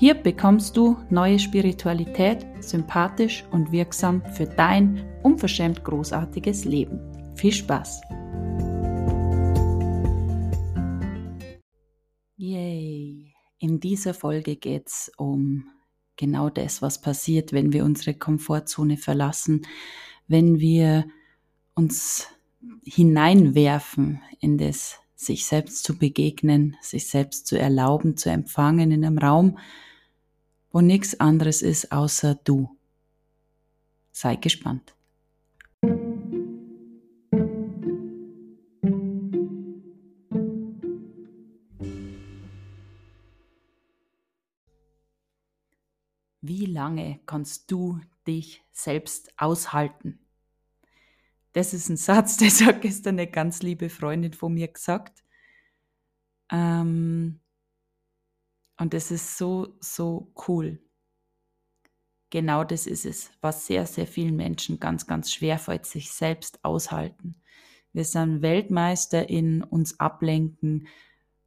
Hier 0.00 0.14
bekommst 0.14 0.76
du 0.76 0.96
neue 1.10 1.40
Spiritualität, 1.40 2.46
sympathisch 2.60 3.44
und 3.50 3.72
wirksam 3.72 4.22
für 4.32 4.46
dein 4.46 5.04
unverschämt 5.24 5.82
großartiges 5.82 6.64
Leben. 6.64 7.00
Viel 7.34 7.50
Spaß! 7.50 8.02
Yay! 12.36 13.34
In 13.58 13.80
dieser 13.80 14.14
Folge 14.14 14.54
geht 14.54 14.86
es 14.86 15.10
um 15.16 15.64
genau 16.14 16.48
das, 16.48 16.80
was 16.80 17.00
passiert, 17.00 17.52
wenn 17.52 17.72
wir 17.72 17.84
unsere 17.84 18.14
Komfortzone 18.14 18.98
verlassen, 18.98 19.66
wenn 20.28 20.60
wir 20.60 21.06
uns 21.74 22.28
hineinwerfen 22.84 24.20
in 24.38 24.58
das, 24.58 25.00
sich 25.16 25.44
selbst 25.44 25.82
zu 25.82 25.98
begegnen, 25.98 26.76
sich 26.80 27.08
selbst 27.08 27.48
zu 27.48 27.58
erlauben, 27.58 28.16
zu 28.16 28.30
empfangen 28.30 28.92
in 28.92 29.04
einem 29.04 29.18
Raum, 29.18 29.58
wo 30.70 30.80
nichts 30.80 31.18
anderes 31.20 31.62
ist 31.62 31.92
außer 31.92 32.34
du. 32.44 32.76
Sei 34.12 34.36
gespannt. 34.36 34.94
Wie 46.40 46.66
lange 46.66 47.20
kannst 47.26 47.70
du 47.70 48.00
dich 48.26 48.62
selbst 48.72 49.32
aushalten? 49.36 50.18
Das 51.52 51.74
ist 51.74 51.88
ein 51.88 51.96
Satz, 51.96 52.36
das 52.38 52.62
hat 52.62 52.82
gestern 52.82 53.16
eine 53.16 53.26
ganz 53.26 53.62
liebe 53.62 53.90
Freundin 53.90 54.32
von 54.32 54.54
mir 54.54 54.68
gesagt. 54.68 55.24
Ähm, 56.50 57.40
und 58.78 58.94
das 58.94 59.10
ist 59.10 59.36
so, 59.36 59.76
so 59.80 60.32
cool. 60.48 60.80
Genau 62.30 62.62
das 62.62 62.86
ist 62.86 63.06
es, 63.06 63.30
was 63.40 63.66
sehr, 63.66 63.86
sehr 63.86 64.06
vielen 64.06 64.36
Menschen 64.36 64.78
ganz, 64.78 65.06
ganz 65.06 65.32
schwer 65.32 65.58
fällt, 65.58 65.86
sich 65.86 66.10
selbst 66.10 66.64
aushalten. 66.64 67.36
Wir 67.92 68.04
sind 68.04 68.42
Weltmeister 68.42 69.28
in 69.28 69.62
uns 69.62 69.98
ablenken. 69.98 70.88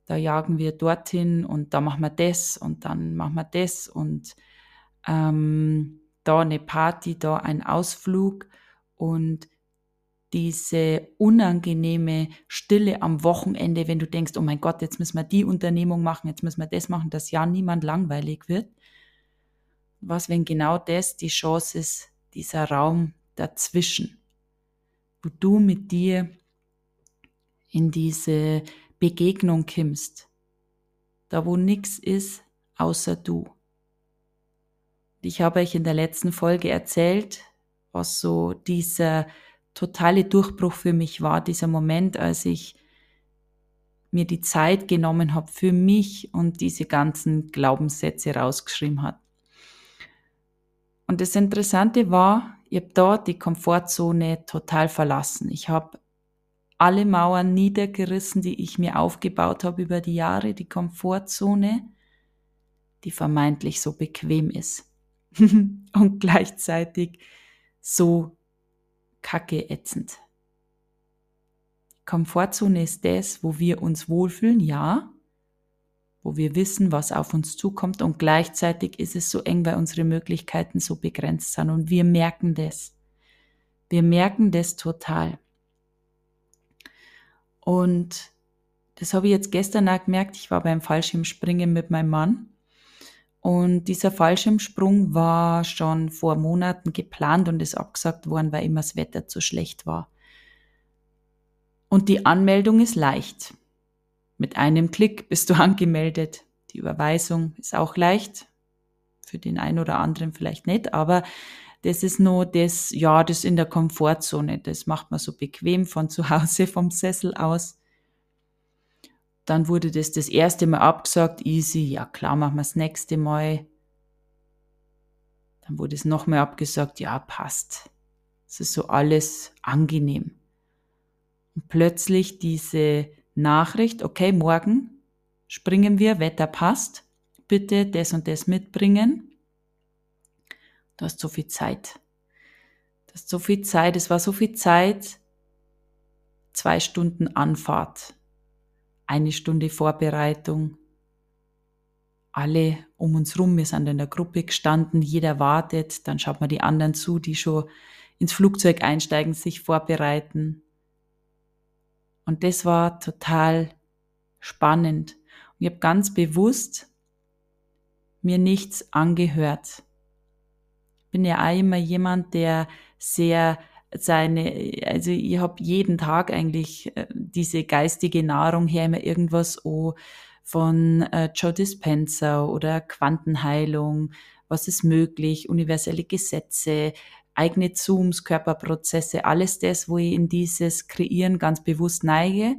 Da 0.05 0.15
jagen 0.15 0.57
wir 0.57 0.71
dorthin 0.71 1.45
und 1.45 1.73
da 1.73 1.81
machen 1.81 2.01
wir 2.01 2.09
das 2.09 2.57
und 2.57 2.83
dann 2.83 3.15
machen 3.15 3.35
wir 3.35 3.43
das 3.43 3.87
und 3.87 4.35
ähm, 5.07 6.01
da 6.23 6.39
eine 6.39 6.59
Party, 6.59 7.17
da 7.17 7.37
ein 7.37 7.63
Ausflug 7.63 8.47
und 8.95 9.47
diese 10.33 11.09
unangenehme 11.17 12.29
Stille 12.47 13.01
am 13.01 13.23
Wochenende, 13.23 13.87
wenn 13.87 13.99
du 13.99 14.07
denkst, 14.07 14.33
oh 14.37 14.41
mein 14.41 14.61
Gott, 14.61 14.81
jetzt 14.81 14.99
müssen 14.99 15.17
wir 15.17 15.23
die 15.23 15.43
Unternehmung 15.43 16.03
machen, 16.03 16.27
jetzt 16.27 16.43
müssen 16.43 16.61
wir 16.61 16.67
das 16.67 16.89
machen, 16.89 17.09
dass 17.09 17.31
ja 17.31 17.45
niemand 17.45 17.83
langweilig 17.83 18.47
wird. 18.47 18.69
Was, 19.99 20.29
wenn 20.29 20.45
genau 20.45 20.77
das 20.77 21.17
die 21.17 21.27
Chance 21.27 21.77
ist, 21.77 22.09
dieser 22.33 22.69
Raum 22.69 23.13
dazwischen, 23.35 24.19
wo 25.21 25.29
du 25.39 25.59
mit 25.59 25.91
dir 25.91 26.29
in 27.69 27.91
diese 27.91 28.63
Begegnung 28.99 29.65
kimmst, 29.65 30.29
da 31.29 31.45
wo 31.45 31.57
nichts 31.57 31.99
ist 31.99 32.43
außer 32.75 33.15
du. 33.15 33.47
Ich 35.21 35.41
habe 35.41 35.59
euch 35.59 35.75
in 35.75 35.83
der 35.83 35.93
letzten 35.93 36.31
Folge 36.31 36.69
erzählt, 36.69 37.43
was 37.91 38.19
so 38.19 38.53
dieser 38.53 39.27
totale 39.73 40.25
Durchbruch 40.25 40.73
für 40.73 40.93
mich 40.93 41.21
war, 41.21 41.41
dieser 41.41 41.67
Moment, 41.67 42.17
als 42.17 42.45
ich 42.45 42.75
mir 44.11 44.25
die 44.25 44.41
Zeit 44.41 44.87
genommen 44.87 45.33
habe 45.33 45.51
für 45.51 45.71
mich 45.71 46.33
und 46.33 46.59
diese 46.59 46.85
ganzen 46.85 47.51
Glaubenssätze 47.51 48.35
rausgeschrieben 48.35 49.01
hat. 49.01 49.19
Und 51.07 51.21
das 51.21 51.35
Interessante 51.35 52.11
war, 52.11 52.57
ich 52.69 52.77
habe 52.77 52.91
dort 52.93 53.27
die 53.27 53.39
Komfortzone 53.39 54.45
total 54.45 54.89
verlassen. 54.89 55.49
Ich 55.49 55.69
habe 55.69 55.99
alle 56.77 57.05
Mauern 57.05 57.53
niedergerissen, 57.53 58.41
die 58.41 58.61
ich 58.61 58.79
mir 58.79 58.97
aufgebaut 58.97 59.63
habe 59.63 59.83
über 59.83 60.01
die 60.01 60.15
Jahre, 60.15 60.53
die 60.53 60.67
Komfortzone, 60.67 61.87
die 63.03 63.11
vermeintlich 63.11 63.81
so 63.81 63.93
bequem 63.93 64.49
ist 64.49 64.89
und 65.37 66.19
gleichzeitig 66.19 67.19
so 67.81 68.37
kacke 69.21 69.69
ätzend. 69.69 70.19
Komfortzone 72.05 72.83
ist 72.83 73.05
das, 73.05 73.43
wo 73.43 73.59
wir 73.59 73.81
uns 73.81 74.09
wohlfühlen, 74.09 74.59
ja, 74.59 75.13
wo 76.23 76.35
wir 76.35 76.55
wissen, 76.55 76.91
was 76.91 77.11
auf 77.11 77.33
uns 77.33 77.57
zukommt 77.57 78.01
und 78.01 78.19
gleichzeitig 78.19 78.99
ist 78.99 79.15
es 79.15 79.31
so 79.31 79.41
eng, 79.43 79.65
weil 79.65 79.75
unsere 79.75 80.03
Möglichkeiten 80.03 80.79
so 80.79 80.95
begrenzt 80.95 81.53
sind 81.53 81.69
und 81.69 81.89
wir 81.89 82.03
merken 82.03 82.53
das. 82.53 82.95
Wir 83.89 84.03
merken 84.03 84.51
das 84.51 84.75
total. 84.75 85.39
Und 87.59 88.31
das 88.95 89.13
habe 89.13 89.27
ich 89.27 89.31
jetzt 89.31 89.51
gestern 89.51 89.89
auch 89.89 90.03
gemerkt. 90.03 90.35
Ich 90.35 90.51
war 90.51 90.61
beim 90.61 90.81
Fallschirmspringen 90.81 91.73
mit 91.73 91.89
meinem 91.89 92.09
Mann 92.09 92.49
und 93.41 93.85
dieser 93.85 94.11
Fallschirmsprung 94.11 95.15
war 95.15 95.63
schon 95.63 96.09
vor 96.09 96.35
Monaten 96.35 96.93
geplant 96.93 97.49
und 97.49 97.59
ist 97.59 97.75
abgesagt 97.75 98.27
worden, 98.27 98.51
weil 98.51 98.63
immer 98.63 98.81
das 98.81 98.95
Wetter 98.95 99.27
zu 99.27 99.41
schlecht 99.41 99.87
war. 99.87 100.09
Und 101.89 102.07
die 102.07 102.25
Anmeldung 102.25 102.79
ist 102.79 102.95
leicht. 102.95 103.55
Mit 104.37 104.57
einem 104.57 104.91
Klick 104.91 105.27
bist 105.27 105.49
du 105.49 105.53
angemeldet. 105.55 106.45
Die 106.71 106.77
Überweisung 106.77 107.53
ist 107.57 107.75
auch 107.75 107.97
leicht. 107.97 108.45
Für 109.25 109.39
den 109.39 109.57
einen 109.57 109.79
oder 109.79 109.97
anderen 109.97 110.33
vielleicht 110.33 110.67
nicht, 110.67 110.93
aber 110.93 111.23
das 111.83 112.03
ist 112.03 112.19
nur 112.19 112.45
das, 112.45 112.91
ja, 112.91 113.23
das 113.23 113.43
in 113.43 113.55
der 113.55 113.65
Komfortzone. 113.65 114.59
Das 114.59 114.85
macht 114.85 115.09
man 115.09 115.19
so 115.19 115.35
bequem 115.35 115.85
von 115.85 116.09
zu 116.09 116.29
Hause, 116.29 116.67
vom 116.67 116.91
Sessel 116.91 117.33
aus. 117.33 117.80
Dann 119.45 119.67
wurde 119.67 119.91
das 119.91 120.11
das 120.11 120.29
erste 120.29 120.67
Mal 120.67 120.79
abgesagt, 120.79 121.45
easy, 121.45 121.83
ja 121.83 122.05
klar, 122.05 122.35
machen 122.35 122.55
wir 122.55 122.61
das 122.61 122.75
nächste 122.75 123.17
Mal. 123.17 123.65
Dann 125.61 125.79
wurde 125.79 125.95
es 125.95 126.05
nochmal 126.05 126.39
abgesagt, 126.39 126.99
ja, 126.99 127.17
passt. 127.19 127.89
Es 128.47 128.59
ist 128.59 128.73
so 128.73 128.87
alles 128.87 129.53
angenehm. 129.61 130.35
Und 131.55 131.67
plötzlich 131.69 132.39
diese 132.39 133.09
Nachricht, 133.35 134.03
okay, 134.03 134.31
morgen 134.31 135.01
springen 135.47 135.99
wir, 135.99 136.19
Wetter 136.19 136.47
passt, 136.47 137.03
bitte 137.47 137.85
das 137.85 138.13
und 138.13 138.27
das 138.27 138.47
mitbringen. 138.47 139.31
Du 140.97 141.05
hast 141.05 141.19
so 141.19 141.29
viel 141.29 141.47
Zeit. 141.47 141.99
Du 143.07 143.13
hast 143.15 143.27
so 143.27 143.39
viel 143.39 143.61
Zeit, 143.61 143.95
es 143.95 144.09
war 144.09 144.19
so 144.19 144.31
viel 144.31 144.53
Zeit, 144.53 145.19
zwei 146.53 146.79
Stunden 146.79 147.35
Anfahrt 147.35 148.13
eine 149.11 149.33
Stunde 149.33 149.69
Vorbereitung. 149.69 150.77
Alle 152.31 152.77
um 152.95 153.15
uns 153.15 153.37
rum, 153.37 153.57
wir 153.57 153.65
sind 153.65 153.87
in 153.87 153.97
der 153.97 154.07
Gruppe 154.07 154.43
gestanden, 154.43 155.01
jeder 155.01 155.37
wartet, 155.37 156.07
dann 156.07 156.17
schaut 156.17 156.39
man 156.39 156.47
die 156.47 156.61
anderen 156.61 156.93
zu, 156.93 157.19
die 157.19 157.35
schon 157.35 157.65
ins 158.19 158.31
Flugzeug 158.31 158.83
einsteigen, 158.83 159.33
sich 159.33 159.59
vorbereiten. 159.59 160.61
Und 162.23 162.45
das 162.45 162.63
war 162.63 163.01
total 163.01 163.69
spannend. 164.39 165.17
Und 165.49 165.55
ich 165.59 165.67
habe 165.67 165.79
ganz 165.79 166.13
bewusst 166.13 166.87
mir 168.21 168.37
nichts 168.37 168.93
angehört. 168.93 169.83
Ich 171.03 171.11
bin 171.11 171.25
ja 171.25 171.45
auch 171.45 171.57
immer 171.57 171.75
jemand, 171.75 172.33
der 172.33 172.69
sehr 172.97 173.59
seine, 173.97 174.71
also 174.85 175.11
ich 175.11 175.37
habe 175.37 175.61
jeden 175.61 175.97
Tag 175.97 176.31
eigentlich 176.31 176.95
äh, 176.95 177.07
diese 177.13 177.63
geistige 177.63 178.23
Nahrung 178.23 178.67
her 178.67 178.85
immer 178.85 179.03
irgendwas 179.03 179.65
oh, 179.65 179.93
von 180.43 181.01
äh, 181.03 181.29
Joe 181.35 181.53
Dispenza 181.53 182.45
oder 182.45 182.81
Quantenheilung, 182.81 184.11
was 184.47 184.67
ist 184.67 184.83
möglich, 184.83 185.49
universelle 185.49 186.03
Gesetze, 186.03 186.93
eigene 187.35 187.73
Zooms, 187.73 188.23
Körperprozesse, 188.23 189.25
alles 189.25 189.59
das, 189.59 189.87
wo 189.87 189.97
ich 189.97 190.13
in 190.13 190.29
dieses 190.29 190.87
Kreieren 190.87 191.39
ganz 191.39 191.63
bewusst 191.63 192.03
neige. 192.03 192.55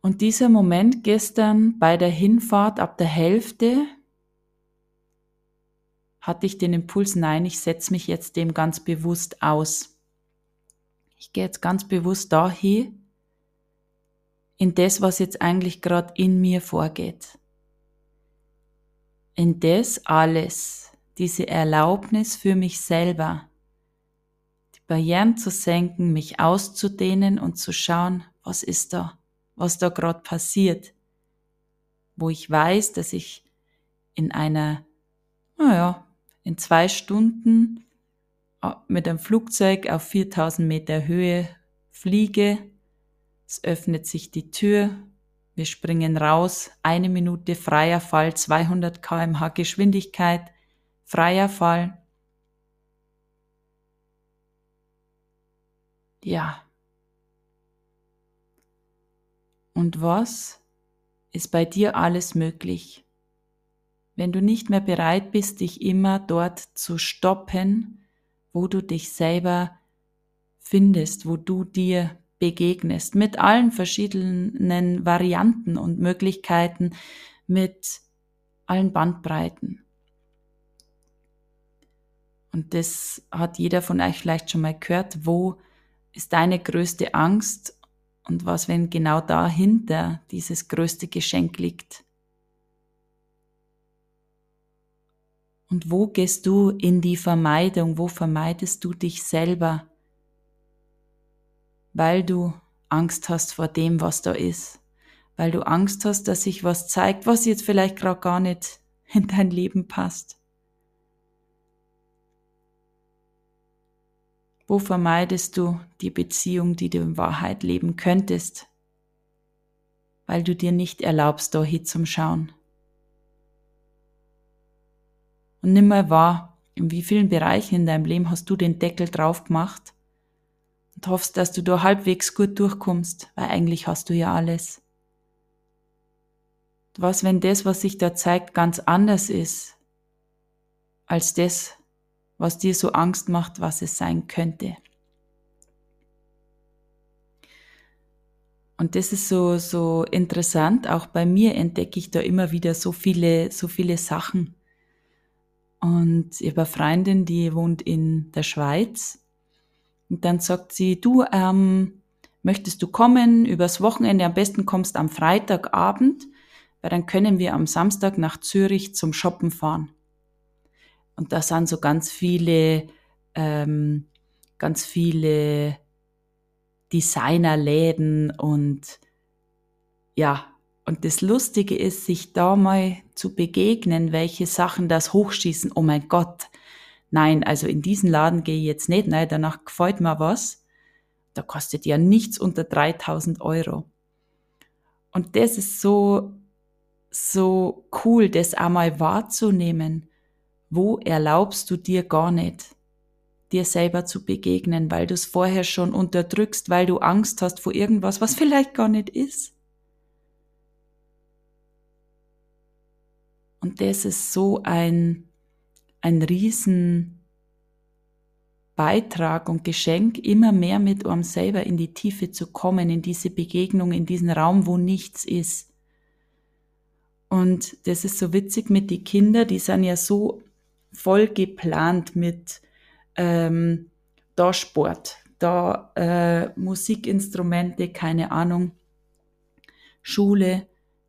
Und 0.00 0.20
dieser 0.20 0.48
Moment 0.48 1.04
gestern 1.04 1.78
bei 1.78 1.96
der 1.96 2.08
Hinfahrt 2.08 2.80
ab 2.80 2.96
der 2.98 3.08
Hälfte 3.08 3.86
hatte 6.28 6.44
ich 6.44 6.58
den 6.58 6.74
Impuls, 6.74 7.16
nein, 7.16 7.46
ich 7.46 7.58
setze 7.58 7.90
mich 7.90 8.06
jetzt 8.06 8.36
dem 8.36 8.52
ganz 8.52 8.80
bewusst 8.80 9.40
aus. 9.40 9.96
Ich 11.16 11.32
gehe 11.32 11.44
jetzt 11.44 11.62
ganz 11.62 11.88
bewusst 11.88 12.34
dahin, 12.34 13.08
in 14.58 14.74
das, 14.74 15.00
was 15.00 15.20
jetzt 15.20 15.40
eigentlich 15.40 15.80
gerade 15.80 16.12
in 16.16 16.38
mir 16.38 16.60
vorgeht. 16.60 17.38
In 19.36 19.58
das 19.58 20.04
alles, 20.04 20.92
diese 21.16 21.48
Erlaubnis 21.48 22.36
für 22.36 22.56
mich 22.56 22.78
selber, 22.78 23.48
die 24.74 24.82
Barrieren 24.86 25.38
zu 25.38 25.50
senken, 25.50 26.12
mich 26.12 26.40
auszudehnen 26.40 27.38
und 27.38 27.56
zu 27.56 27.72
schauen, 27.72 28.22
was 28.42 28.62
ist 28.62 28.92
da, 28.92 29.18
was 29.56 29.78
da 29.78 29.88
gerade 29.88 30.20
passiert, 30.20 30.92
wo 32.16 32.28
ich 32.28 32.50
weiß, 32.50 32.92
dass 32.92 33.14
ich 33.14 33.46
in 34.12 34.30
einer, 34.30 34.84
naja, 35.56 36.04
in 36.48 36.56
zwei 36.56 36.88
Stunden 36.88 37.84
äh, 38.62 38.72
mit 38.88 39.06
einem 39.06 39.18
Flugzeug 39.18 39.90
auf 39.90 40.02
4000 40.02 40.66
Meter 40.66 41.06
Höhe 41.06 41.46
fliege 41.90 42.58
es 43.46 43.64
öffnet 43.64 44.06
sich 44.06 44.30
die 44.30 44.50
Tür, 44.50 44.90
wir 45.54 45.64
springen 45.64 46.16
raus, 46.18 46.70
eine 46.82 47.08
Minute 47.08 47.54
freier 47.54 48.00
Fall, 48.00 48.34
200 48.34 49.02
kmh 49.02 49.48
Geschwindigkeit, 49.48 50.50
freier 51.04 51.48
Fall. 51.48 51.96
Ja. 56.22 56.62
Und 59.72 60.02
was 60.02 60.60
ist 61.32 61.48
bei 61.50 61.64
dir 61.64 61.96
alles 61.96 62.34
möglich? 62.34 63.07
Wenn 64.18 64.32
du 64.32 64.42
nicht 64.42 64.68
mehr 64.68 64.80
bereit 64.80 65.30
bist, 65.30 65.60
dich 65.60 65.80
immer 65.80 66.18
dort 66.18 66.58
zu 66.58 66.98
stoppen, 66.98 68.02
wo 68.52 68.66
du 68.66 68.82
dich 68.82 69.12
selber 69.12 69.78
findest, 70.58 71.24
wo 71.24 71.36
du 71.36 71.62
dir 71.62 72.18
begegnest, 72.40 73.14
mit 73.14 73.38
allen 73.38 73.70
verschiedenen 73.70 75.06
Varianten 75.06 75.78
und 75.78 76.00
Möglichkeiten, 76.00 76.96
mit 77.46 78.00
allen 78.66 78.92
Bandbreiten. 78.92 79.84
Und 82.50 82.74
das 82.74 83.22
hat 83.30 83.60
jeder 83.60 83.82
von 83.82 84.00
euch 84.00 84.18
vielleicht 84.18 84.50
schon 84.50 84.62
mal 84.62 84.76
gehört. 84.76 85.24
Wo 85.26 85.60
ist 86.12 86.32
deine 86.32 86.58
größte 86.58 87.14
Angst 87.14 87.78
und 88.24 88.44
was, 88.44 88.66
wenn 88.66 88.90
genau 88.90 89.20
dahinter 89.20 90.22
dieses 90.32 90.66
größte 90.66 91.06
Geschenk 91.06 91.58
liegt? 91.58 92.02
Und 95.70 95.90
wo 95.90 96.06
gehst 96.06 96.46
du 96.46 96.70
in 96.70 97.00
die 97.00 97.16
Vermeidung? 97.16 97.98
Wo 97.98 98.08
vermeidest 98.08 98.84
du 98.84 98.94
dich 98.94 99.22
selber? 99.22 99.88
weil 101.98 102.22
du 102.22 102.54
Angst 102.88 103.28
hast 103.28 103.54
vor 103.54 103.66
dem, 103.66 104.00
was 104.00 104.22
da 104.22 104.30
ist, 104.30 104.80
weil 105.36 105.50
du 105.50 105.66
Angst 105.66 106.04
hast, 106.04 106.28
dass 106.28 106.42
sich 106.42 106.62
was 106.62 106.86
zeigt, 106.86 107.26
was 107.26 107.44
jetzt 107.44 107.64
vielleicht 107.64 107.96
gerade 107.96 108.20
gar 108.20 108.38
nicht 108.38 108.80
in 109.12 109.26
dein 109.26 109.50
Leben 109.50 109.88
passt. 109.88 110.38
Wo 114.68 114.78
vermeidest 114.78 115.56
du 115.56 115.80
die 116.02 116.10
Beziehung, 116.10 116.76
die 116.76 116.88
du 116.88 116.98
in 116.98 117.16
Wahrheit 117.16 117.64
leben 117.64 117.96
könntest, 117.96 118.68
weil 120.26 120.44
du 120.44 120.54
dir 120.54 120.72
nicht 120.72 121.00
erlaubst, 121.00 121.54
da 121.54 121.64
zum 121.84 122.06
Schauen? 125.68 125.74
Und 125.74 125.74
nimm 125.74 125.88
mal 125.88 126.10
wahr, 126.10 126.56
in 126.74 126.90
wie 126.90 127.02
vielen 127.02 127.28
Bereichen 127.28 127.74
in 127.74 127.86
deinem 127.86 128.04
Leben 128.06 128.30
hast 128.30 128.48
du 128.48 128.56
den 128.56 128.78
Deckel 128.78 129.08
drauf 129.08 129.44
gemacht 129.44 129.94
und 130.96 131.06
hoffst, 131.08 131.36
dass 131.36 131.52
du 131.52 131.62
da 131.62 131.82
halbwegs 131.82 132.34
gut 132.34 132.58
durchkommst, 132.58 133.30
weil 133.34 133.48
eigentlich 133.48 133.86
hast 133.86 134.08
du 134.08 134.14
ja 134.14 134.34
alles. 134.34 134.80
Was, 136.96 137.22
wenn 137.22 137.40
das, 137.40 137.64
was 137.64 137.82
sich 137.82 137.98
da 137.98 138.14
zeigt, 138.14 138.54
ganz 138.54 138.80
anders 138.80 139.30
ist 139.30 139.76
als 141.06 141.32
das, 141.32 141.74
was 142.38 142.58
dir 142.58 142.74
so 142.74 142.92
Angst 142.92 143.28
macht, 143.28 143.60
was 143.60 143.82
es 143.82 143.96
sein 143.96 144.26
könnte? 144.26 144.76
Und 148.76 148.94
das 148.94 149.12
ist 149.12 149.28
so, 149.28 149.58
so 149.58 150.04
interessant. 150.04 150.88
Auch 150.88 151.06
bei 151.06 151.26
mir 151.26 151.54
entdecke 151.54 151.98
ich 151.98 152.10
da 152.10 152.20
immer 152.20 152.52
wieder 152.52 152.74
so 152.74 152.92
viele, 152.92 153.50
so 153.50 153.68
viele 153.68 153.96
Sachen. 153.98 154.57
Und 155.80 156.40
ich 156.40 156.50
habe 156.50 156.62
eine 156.62 156.66
Freundin, 156.66 157.24
die 157.24 157.54
wohnt 157.54 157.82
in 157.82 158.32
der 158.32 158.42
Schweiz 158.42 159.20
und 160.10 160.24
dann 160.24 160.40
sagt 160.40 160.72
sie, 160.72 161.00
du, 161.00 161.24
ähm, 161.32 162.02
möchtest 162.42 162.82
du 162.82 162.88
kommen 162.88 163.44
übers 163.46 163.80
Wochenende? 163.80 164.24
Am 164.24 164.34
besten 164.34 164.66
kommst 164.66 164.96
am 164.96 165.08
Freitagabend, 165.08 166.26
weil 166.80 166.90
dann 166.90 167.06
können 167.06 167.38
wir 167.38 167.54
am 167.54 167.66
Samstag 167.66 168.18
nach 168.18 168.38
Zürich 168.38 168.94
zum 168.94 169.12
Shoppen 169.12 169.50
fahren. 169.50 169.90
Und 171.16 171.32
da 171.32 171.42
sind 171.42 171.68
so 171.68 171.78
ganz 171.78 172.10
viele, 172.10 172.86
ähm, 173.34 174.06
ganz 174.56 174.86
viele 174.86 175.78
Designerläden 176.92 178.30
und 178.30 178.98
ja, 180.14 180.46
und 180.88 181.04
das 181.04 181.20
Lustige 181.20 181.76
ist, 181.76 182.06
sich 182.06 182.32
da 182.32 182.56
mal 182.56 182.96
zu 183.14 183.34
begegnen, 183.34 184.10
welche 184.10 184.46
Sachen 184.46 184.88
das 184.88 185.12
hochschießen. 185.12 185.72
Oh 185.74 185.82
mein 185.82 186.08
Gott, 186.08 186.46
nein, 187.10 187.44
also 187.44 187.66
in 187.66 187.82
diesen 187.82 188.08
Laden 188.08 188.42
gehe 188.42 188.56
ich 188.56 188.64
jetzt 188.64 188.88
nicht, 188.88 189.06
nein, 189.06 189.28
danach 189.28 189.66
gefällt 189.66 190.00
mir 190.00 190.18
was. 190.18 190.64
Da 191.34 191.42
kostet 191.42 191.84
ja 191.84 191.98
nichts 191.98 192.38
unter 192.38 192.64
3000 192.64 193.42
Euro. 193.42 193.84
Und 195.12 195.36
das 195.36 195.58
ist 195.58 195.82
so, 195.82 196.32
so 197.10 197.86
cool, 198.02 198.30
das 198.30 198.54
einmal 198.54 198.98
wahrzunehmen. 198.98 200.08
Wo 200.70 200.96
erlaubst 201.00 201.70
du 201.70 201.76
dir 201.76 202.02
gar 202.02 202.30
nicht, 202.30 202.74
dir 203.52 203.66
selber 203.66 204.06
zu 204.06 204.24
begegnen, 204.24 204.90
weil 204.90 205.06
du 205.06 205.12
es 205.12 205.26
vorher 205.26 205.64
schon 205.64 205.92
unterdrückst, 205.92 206.70
weil 206.70 206.86
du 206.86 206.96
Angst 206.96 207.42
hast 207.42 207.60
vor 207.60 207.74
irgendwas, 207.74 208.22
was 208.22 208.34
vielleicht 208.36 208.72
gar 208.72 208.88
nicht 208.88 209.10
ist. 209.10 209.52
Und 213.68 213.82
das 213.82 214.06
ist 214.06 214.32
so 214.32 214.62
ein 214.62 215.28
ein 216.00 216.22
riesen 216.22 217.20
Beitrag 218.76 219.50
und 219.50 219.62
Geschenk, 219.62 220.16
immer 220.16 220.52
mehr 220.52 220.78
mit 220.78 221.04
einem 221.04 221.22
selber 221.22 221.64
in 221.64 221.76
die 221.76 221.92
Tiefe 221.92 222.30
zu 222.30 222.46
kommen, 222.46 222.88
in 222.88 223.02
diese 223.02 223.28
Begegnung, 223.28 223.92
in 223.92 224.06
diesen 224.06 224.30
Raum, 224.30 224.66
wo 224.66 224.78
nichts 224.78 225.26
ist. 225.26 225.70
Und 227.28 227.86
das 227.86 228.06
ist 228.06 228.18
so 228.18 228.32
witzig 228.32 228.70
mit 228.70 228.90
den 228.90 229.04
Kindern, 229.04 229.48
die 229.48 229.58
sind 229.58 229.84
ja 229.84 229.96
so 229.96 230.40
voll 230.92 231.28
geplant 231.28 232.16
mit 232.16 232.62
ähm, 233.16 233.90
da 234.34 234.54
Sport, 234.54 235.16
da 235.38 235.92
äh, 235.94 236.58
Musikinstrumente, 236.58 237.90
keine 237.90 238.30
Ahnung, 238.30 238.70
Schule, 240.00 240.66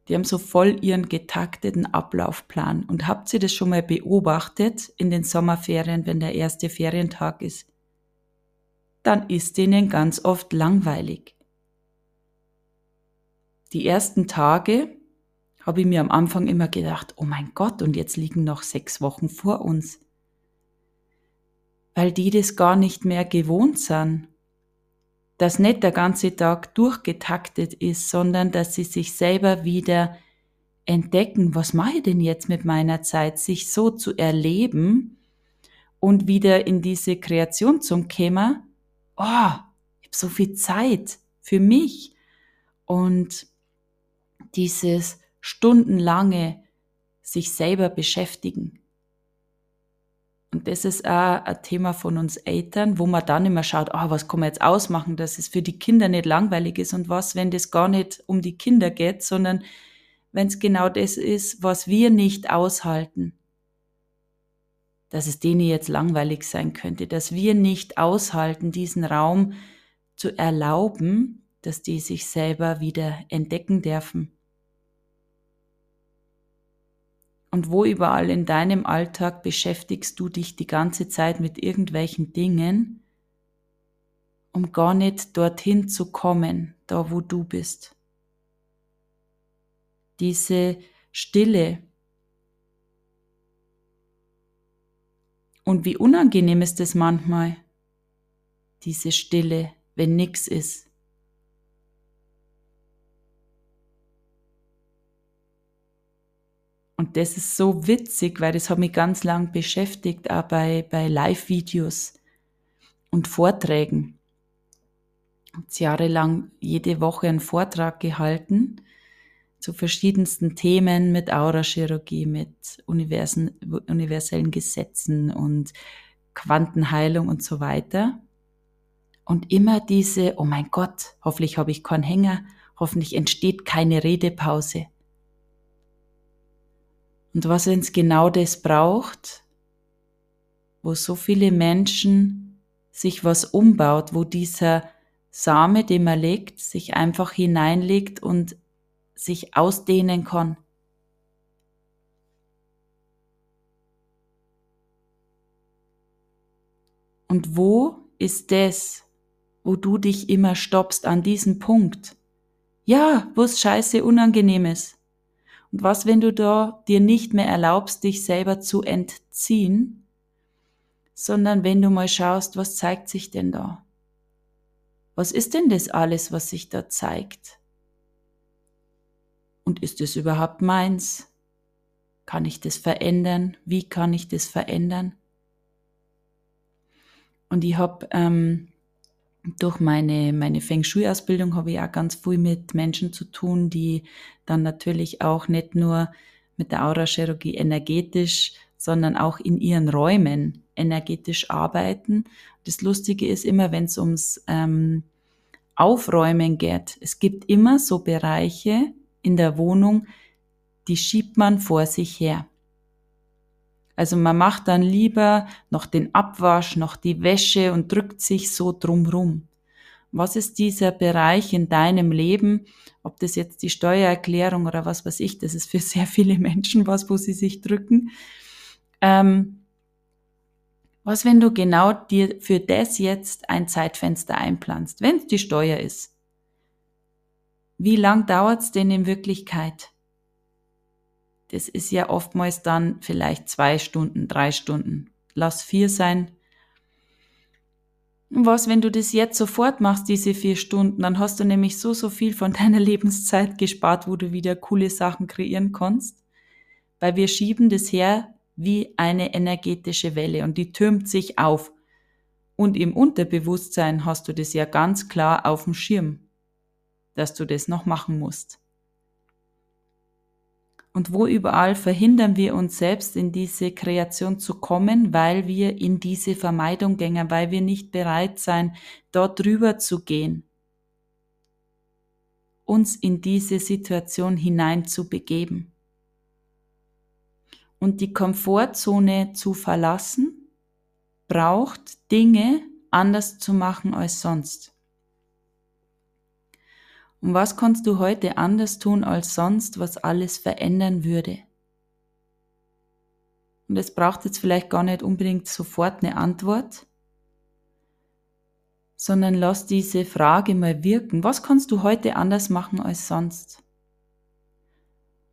die 0.10 0.16
haben 0.16 0.24
so 0.24 0.40
voll 0.40 0.84
ihren 0.84 1.08
getakteten 1.08 1.86
Ablaufplan. 1.86 2.84
Und 2.84 3.08
habt 3.08 3.32
ihr 3.32 3.40
das 3.40 3.54
schon 3.54 3.70
mal 3.70 3.84
beobachtet 3.84 4.92
in 4.98 5.12
den 5.12 5.24
Sommerferien, 5.24 6.08
wenn 6.08 6.20
der 6.20 6.34
erste 6.34 6.68
Ferientag 6.68 7.44
ist? 7.44 7.68
Dann 9.04 9.30
ist 9.30 9.58
denen 9.58 9.88
ganz 9.88 10.26
oft 10.26 10.52
langweilig. 10.52 11.36
Die 13.72 13.86
ersten 13.86 14.28
Tage 14.28 14.98
habe 15.62 15.82
ich 15.82 15.86
mir 15.86 16.02
am 16.02 16.10
Anfang 16.10 16.48
immer 16.48 16.68
gedacht, 16.68 17.14
oh 17.18 17.26
mein 17.26 17.52
Gott, 17.54 17.84
und 17.84 17.96
jetzt 17.96 18.18
liegen 18.18 18.44
noch 18.44 18.64
sechs 18.64 19.02
Wochen 19.02 19.30
vor 19.30 19.62
uns. 19.62 20.00
Weil 21.94 22.12
die 22.12 22.32
das 22.32 22.56
gar 22.56 22.76
nicht 22.76 23.06
mehr 23.06 23.26
gewohnt 23.26 23.78
sind 23.78 24.28
dass 25.40 25.58
nicht 25.58 25.84
der 25.84 25.94
ganze 25.94 26.36
Tag 26.36 26.76
durchgetaktet 26.76 27.74
ist, 27.74 28.10
sondern 28.10 28.52
dass 28.52 28.76
sie 28.76 28.84
sich 28.84 29.14
selber 29.14 29.64
wieder 29.64 30.18
entdecken, 30.86 31.56
was 31.56 31.74
mache 31.74 31.98
ich 31.98 32.04
denn 32.04 32.20
jetzt 32.20 32.50
mit 32.50 32.66
meiner 32.66 33.02
Zeit, 33.04 33.40
sich 33.40 33.72
so 33.72 33.90
zu 33.90 34.18
erleben 34.18 35.18
und 36.02 36.28
wieder 36.28 36.68
in 36.68 36.82
diese 36.82 37.16
Kreation 37.16 37.82
zum 37.82 38.10
Kämmer, 38.10 38.64
oh, 39.16 39.24
ich 40.02 40.08
habe 40.08 40.12
so 40.12 40.28
viel 40.28 40.56
Zeit 40.56 41.20
für 41.40 41.62
mich 41.62 42.16
und 42.84 43.48
dieses 44.56 45.20
stundenlange 45.40 46.64
sich 47.22 47.54
selber 47.54 47.88
beschäftigen. 47.88 48.79
Und 50.52 50.68
das 50.68 50.84
ist 50.84 51.06
auch 51.06 51.44
ein 51.44 51.62
Thema 51.62 51.94
von 51.94 52.18
uns 52.18 52.38
Eltern, 52.38 52.98
wo 52.98 53.06
man 53.06 53.26
dann 53.26 53.46
immer 53.46 53.64
schaut, 53.64 53.90
oh, 53.94 54.10
was 54.10 54.28
kann 54.28 54.40
man 54.40 54.48
jetzt 54.48 54.62
ausmachen, 54.62 55.16
dass 55.16 55.38
es 55.38 55.48
für 55.48 55.62
die 55.62 55.78
Kinder 55.78 56.10
nicht 56.10 56.26
langweilig 56.26 56.80
ist 56.80 56.94
und 56.94 57.08
was, 57.08 57.36
wenn 57.36 57.52
das 57.52 57.70
gar 57.70 57.88
nicht 57.88 58.24
um 58.26 58.42
die 58.42 58.58
Kinder 58.58 58.90
geht, 58.90 59.22
sondern 59.22 59.64
wenn 60.32 60.48
es 60.48 60.60
genau 60.60 60.90
das 60.90 61.18
ist, 61.18 61.62
was 61.62 61.88
wir 61.88 62.10
nicht 62.10 62.50
aushalten. 62.50 63.38
Dass 65.10 65.28
es 65.28 65.40
denen 65.40 65.62
jetzt 65.62 65.88
langweilig 65.88 66.44
sein 66.44 66.74
könnte, 66.74 67.06
dass 67.06 67.32
wir 67.32 67.54
nicht 67.54 67.98
aushalten, 67.98 68.72
diesen 68.72 69.04
Raum 69.04 69.54
zu 70.16 70.36
erlauben, 70.38 71.48
dass 71.62 71.82
die 71.84 72.00
sich 72.00 72.28
selber 72.28 72.80
wieder 72.80 73.20
entdecken 73.30 73.82
dürfen. 73.82 74.32
Und 77.52 77.72
wo 77.72 77.84
überall 77.84 78.30
in 78.30 78.46
deinem 78.46 78.86
Alltag 78.86 79.42
beschäftigst 79.42 80.20
du 80.20 80.30
dich 80.30 80.56
die 80.56 80.68
ganze 80.68 81.10
Zeit 81.10 81.40
mit 81.40 81.62
irgendwelchen 81.62 82.32
Dingen, 82.32 83.04
um 84.52 84.72
gar 84.72 84.94
nicht 84.94 85.36
dorthin 85.36 85.90
zu 85.90 86.12
kommen, 86.12 86.76
da 86.86 87.10
wo 87.10 87.22
du 87.22 87.44
bist. 87.44 87.96
Diese 90.20 90.78
Stille. 91.12 91.82
Und 95.64 95.86
wie 95.86 95.98
unangenehm 95.98 96.62
ist 96.62 96.80
es 96.80 96.94
manchmal, 96.94 97.58
diese 98.84 99.12
Stille, 99.12 99.72
wenn 99.96 100.16
nichts 100.16 100.48
ist. 100.48 100.89
Und 107.00 107.16
das 107.16 107.38
ist 107.38 107.56
so 107.56 107.88
witzig, 107.88 108.42
weil 108.42 108.52
das 108.52 108.70
hat 108.70 108.78
mich 108.78 108.92
ganz 108.92 109.24
lang 109.24 109.54
beschäftigt, 109.54 110.30
auch 110.30 110.44
bei, 110.44 110.86
bei 110.92 111.08
Live-Videos 111.08 112.14
und 113.10 113.26
Vorträgen. 113.30 114.20
Ich 115.70 115.80
jahrelang 115.80 116.52
jede 116.60 117.00
Woche 117.00 117.30
einen 117.30 117.40
Vortrag 117.40 118.02
gehalten 118.02 118.82
zu 119.60 119.72
verschiedensten 119.72 120.58
Themen 120.58 121.14
mit 121.14 121.32
Aurachirurgie, 121.32 122.26
mit 122.26 122.84
Universen, 122.86 123.52
universellen 123.88 124.52
Gesetzen 124.52 125.32
und 125.32 125.72
Quantenheilung 126.34 127.30
und 127.30 127.42
so 127.42 127.62
weiter. 127.62 128.20
Und 129.24 129.54
immer 129.54 129.80
diese, 129.80 130.34
oh 130.36 130.44
mein 130.44 130.68
Gott, 130.70 131.16
hoffentlich 131.24 131.58
habe 131.58 131.72
ich 131.72 131.82
keinen 131.82 132.04
Hänger, 132.04 132.44
hoffentlich 132.78 133.16
entsteht 133.16 133.64
keine 133.64 134.04
Redepause. 134.04 134.88
Und 137.34 137.48
was 137.48 137.68
uns 137.68 137.92
genau 137.92 138.30
das 138.30 138.62
braucht, 138.62 139.44
wo 140.82 140.96
so 140.96 141.16
viele 141.16 141.52
Menschen 141.52 142.62
sich 142.92 143.24
was 143.24 143.46
umbaut, 143.46 144.14
wo 144.14 144.24
dieser 144.24 144.84
Same, 145.30 145.86
den 145.86 146.04
man 146.04 146.20
legt, 146.20 146.60
sich 146.60 146.96
einfach 146.96 147.32
hineinlegt 147.32 148.22
und 148.22 148.58
sich 149.16 149.56
ausdehnen 149.56 150.24
kann. 150.24 150.58
Und 157.28 157.56
wo 157.56 157.98
ist 158.18 158.52
das, 158.52 159.04
wo 159.64 159.76
du 159.76 159.98
dich 159.98 160.30
immer 160.30 160.56
stoppst 160.56 161.06
an 161.06 161.22
diesem 161.22 161.60
Punkt? 161.60 162.18
Ja, 162.86 163.32
wo 163.36 163.44
es 163.44 163.60
scheiße 163.60 164.04
unangenehm 164.04 164.66
ist. 164.66 164.99
Und 165.72 165.84
was, 165.84 166.06
wenn 166.06 166.22
du 166.22 166.34
da 166.34 166.84
dir 166.88 167.00
nicht 167.00 167.34
mehr 167.34 167.46
erlaubst, 167.46 168.04
dich 168.04 168.26
selber 168.26 168.60
zu 168.60 168.82
entziehen, 168.82 170.08
sondern 171.14 171.64
wenn 171.64 171.82
du 171.82 171.90
mal 171.90 172.08
schaust, 172.08 172.58
was 172.58 172.76
zeigt 172.76 173.10
sich 173.10 173.30
denn 173.30 173.52
da? 173.52 173.86
Was 175.16 175.32
ist 175.32 175.54
denn 175.54 175.70
das 175.70 175.90
alles, 175.90 176.32
was 176.32 176.50
sich 176.50 176.70
da 176.70 176.88
zeigt? 176.88 177.60
Und 179.66 179.84
ist 179.84 180.02
es 180.02 180.16
überhaupt 180.16 180.62
meins? 180.62 181.28
Kann 182.26 182.46
ich 182.46 182.62
das 182.62 182.78
verändern? 182.78 183.58
Wie 183.66 183.84
kann 183.84 184.14
ich 184.14 184.30
das 184.30 184.46
verändern? 184.46 185.16
Und 187.50 187.64
ich 187.64 187.78
habe 187.78 188.08
ähm, 188.12 188.69
durch 189.44 189.80
meine, 189.80 190.34
meine 190.34 190.62
Feng 190.62 190.84
Shui-Ausbildung 190.84 191.56
habe 191.56 191.72
ich 191.72 191.80
auch 191.80 191.92
ganz 191.92 192.16
viel 192.16 192.38
mit 192.38 192.74
Menschen 192.74 193.14
zu 193.14 193.26
tun, 193.26 193.70
die 193.70 194.04
dann 194.46 194.64
natürlich 194.64 195.22
auch 195.22 195.48
nicht 195.48 195.76
nur 195.76 196.12
mit 196.58 196.72
der 196.72 196.86
Aura-Chirurgie 196.86 197.56
energetisch, 197.56 198.54
sondern 198.78 199.16
auch 199.16 199.40
in 199.40 199.58
ihren 199.58 199.90
Räumen 199.90 200.64
energetisch 200.76 201.50
arbeiten. 201.50 202.26
Das 202.66 202.82
Lustige 202.82 203.28
ist 203.28 203.46
immer, 203.46 203.72
wenn 203.72 203.86
es 203.86 203.98
ums 203.98 204.44
ähm, 204.48 205.04
Aufräumen 205.76 206.58
geht, 206.58 206.98
es 207.00 207.20
gibt 207.20 207.46
immer 207.50 207.80
so 207.80 208.00
Bereiche 208.00 208.94
in 209.22 209.38
der 209.38 209.58
Wohnung, 209.58 210.08
die 210.90 210.98
schiebt 210.98 211.38
man 211.38 211.60
vor 211.60 211.86
sich 211.86 212.20
her. 212.20 212.49
Also 214.00 214.16
man 214.16 214.38
macht 214.38 214.70
dann 214.70 214.82
lieber 214.82 215.46
noch 215.72 215.86
den 215.86 216.16
Abwasch, 216.16 216.78
noch 216.78 216.96
die 216.96 217.22
Wäsche 217.22 217.74
und 217.74 217.92
drückt 217.92 218.22
sich 218.22 218.50
so 218.56 218.72
drumrum. 218.72 219.50
Was 220.14 220.38
ist 220.38 220.58
dieser 220.58 220.94
Bereich 220.94 221.52
in 221.52 221.68
deinem 221.68 222.14
Leben? 222.14 222.66
Ob 223.04 223.20
das 223.20 223.36
jetzt 223.36 223.62
die 223.62 223.70
Steuererklärung 223.70 224.68
oder 224.68 224.86
was 224.86 225.06
weiß 225.06 225.20
ich, 225.20 225.40
das 225.40 225.54
ist 225.54 225.70
für 225.70 225.80
sehr 225.80 226.08
viele 226.08 226.40
Menschen 226.40 226.88
was, 226.88 227.10
wo 227.10 227.18
sie 227.18 227.34
sich 227.34 227.60
drücken. 227.60 228.12
Ähm, 229.02 229.66
was, 231.04 231.26
wenn 231.26 231.42
du 231.42 231.54
genau 231.54 231.92
dir 231.92 232.40
für 232.40 232.62
das 232.62 233.00
jetzt 233.00 233.50
ein 233.50 233.68
Zeitfenster 233.68 234.38
einplanst, 234.38 235.02
wenn 235.02 235.18
es 235.18 235.28
die 235.28 235.40
Steuer 235.40 235.78
ist? 235.78 236.16
Wie 237.78 237.98
lang 237.98 238.28
dauert's 238.28 238.72
denn 238.72 238.92
in 238.92 239.06
Wirklichkeit? 239.06 239.92
Das 241.50 241.68
ist 241.68 241.92
ja 241.92 242.10
oftmals 242.10 242.62
dann 242.62 242.98
vielleicht 243.02 243.50
zwei 243.50 243.80
Stunden, 243.80 244.28
drei 244.28 244.52
Stunden. 244.52 245.10
Lass 245.34 245.62
vier 245.62 245.90
sein. 245.90 246.32
Was, 248.30 248.68
wenn 248.68 248.82
du 248.82 248.92
das 248.92 249.12
jetzt 249.12 249.38
sofort 249.38 249.82
machst, 249.82 250.08
diese 250.08 250.36
vier 250.36 250.56
Stunden, 250.56 251.02
dann 251.02 251.18
hast 251.18 251.40
du 251.40 251.46
nämlich 251.46 251.80
so, 251.80 251.94
so 251.94 252.12
viel 252.12 252.34
von 252.34 252.54
deiner 252.60 252.80
Lebenszeit 252.80 253.58
gespart, 253.58 254.08
wo 254.08 254.16
du 254.16 254.32
wieder 254.32 254.56
coole 254.56 254.90
Sachen 254.90 255.28
kreieren 255.28 255.72
kannst. 255.72 256.24
Weil 257.00 257.16
wir 257.16 257.28
schieben 257.28 257.70
das 257.70 257.92
her 257.92 258.34
wie 258.56 258.94
eine 258.98 259.34
energetische 259.34 260.16
Welle 260.16 260.44
und 260.44 260.58
die 260.58 260.72
türmt 260.72 261.10
sich 261.10 261.40
auf. 261.40 261.72
Und 262.56 262.76
im 262.76 262.94
Unterbewusstsein 262.94 264.04
hast 264.04 264.28
du 264.28 264.34
das 264.34 264.54
ja 264.54 264.66
ganz 264.66 265.08
klar 265.08 265.46
auf 265.46 265.64
dem 265.64 265.74
Schirm, 265.74 266.20
dass 267.16 267.34
du 267.34 267.46
das 267.46 267.70
noch 267.70 267.86
machen 267.86 268.20
musst. 268.20 268.59
Und 270.92 271.14
wo 271.14 271.28
überall 271.28 271.76
verhindern 271.76 272.36
wir 272.36 272.56
uns 272.56 272.78
selbst 272.78 273.16
in 273.16 273.32
diese 273.32 273.72
Kreation 273.72 274.40
zu 274.40 274.56
kommen, 274.56 275.14
weil 275.14 275.48
wir 275.48 275.80
in 275.80 276.00
diese 276.00 276.36
Vermeidung 276.36 276.98
gehen, 276.98 277.30
weil 277.30 277.52
wir 277.52 277.62
nicht 277.62 277.92
bereit 277.92 278.40
sein, 278.40 278.76
dort 279.12 279.40
drüber 279.40 279.78
zu 279.78 280.04
gehen, 280.04 280.50
uns 282.66 282.96
in 282.96 283.22
diese 283.22 283.60
Situation 283.60 284.36
hinein 284.36 284.86
zu 284.86 285.10
begeben. 285.10 285.72
Und 287.80 288.02
die 288.02 288.12
Komfortzone 288.12 289.34
zu 289.34 289.54
verlassen, 289.54 290.50
braucht 291.28 292.12
Dinge 292.12 292.62
anders 292.92 293.38
zu 293.38 293.54
machen 293.54 293.94
als 293.94 294.22
sonst. 294.22 294.74
Und 297.22 297.34
was 297.34 297.58
kannst 297.58 297.86
du 297.86 298.00
heute 298.00 298.38
anders 298.38 298.80
tun 298.80 299.04
als 299.04 299.36
sonst, 299.36 299.80
was 299.80 299.98
alles 299.98 300.38
verändern 300.38 301.04
würde? 301.04 301.40
Und 303.68 303.78
es 303.78 303.94
braucht 303.94 304.26
jetzt 304.26 304.40
vielleicht 304.40 304.70
gar 304.70 304.84
nicht 304.84 305.04
unbedingt 305.04 305.48
sofort 305.48 306.04
eine 306.04 306.18
Antwort, 306.18 306.88
sondern 308.96 309.36
lass 309.36 309.66
diese 309.66 310.06
Frage 310.06 310.56
mal 310.56 310.84
wirken. 310.84 311.24
Was 311.24 311.44
kannst 311.44 311.72
du 311.72 311.84
heute 311.84 312.16
anders 312.16 312.50
machen 312.50 312.80
als 312.80 313.08
sonst? 313.08 313.64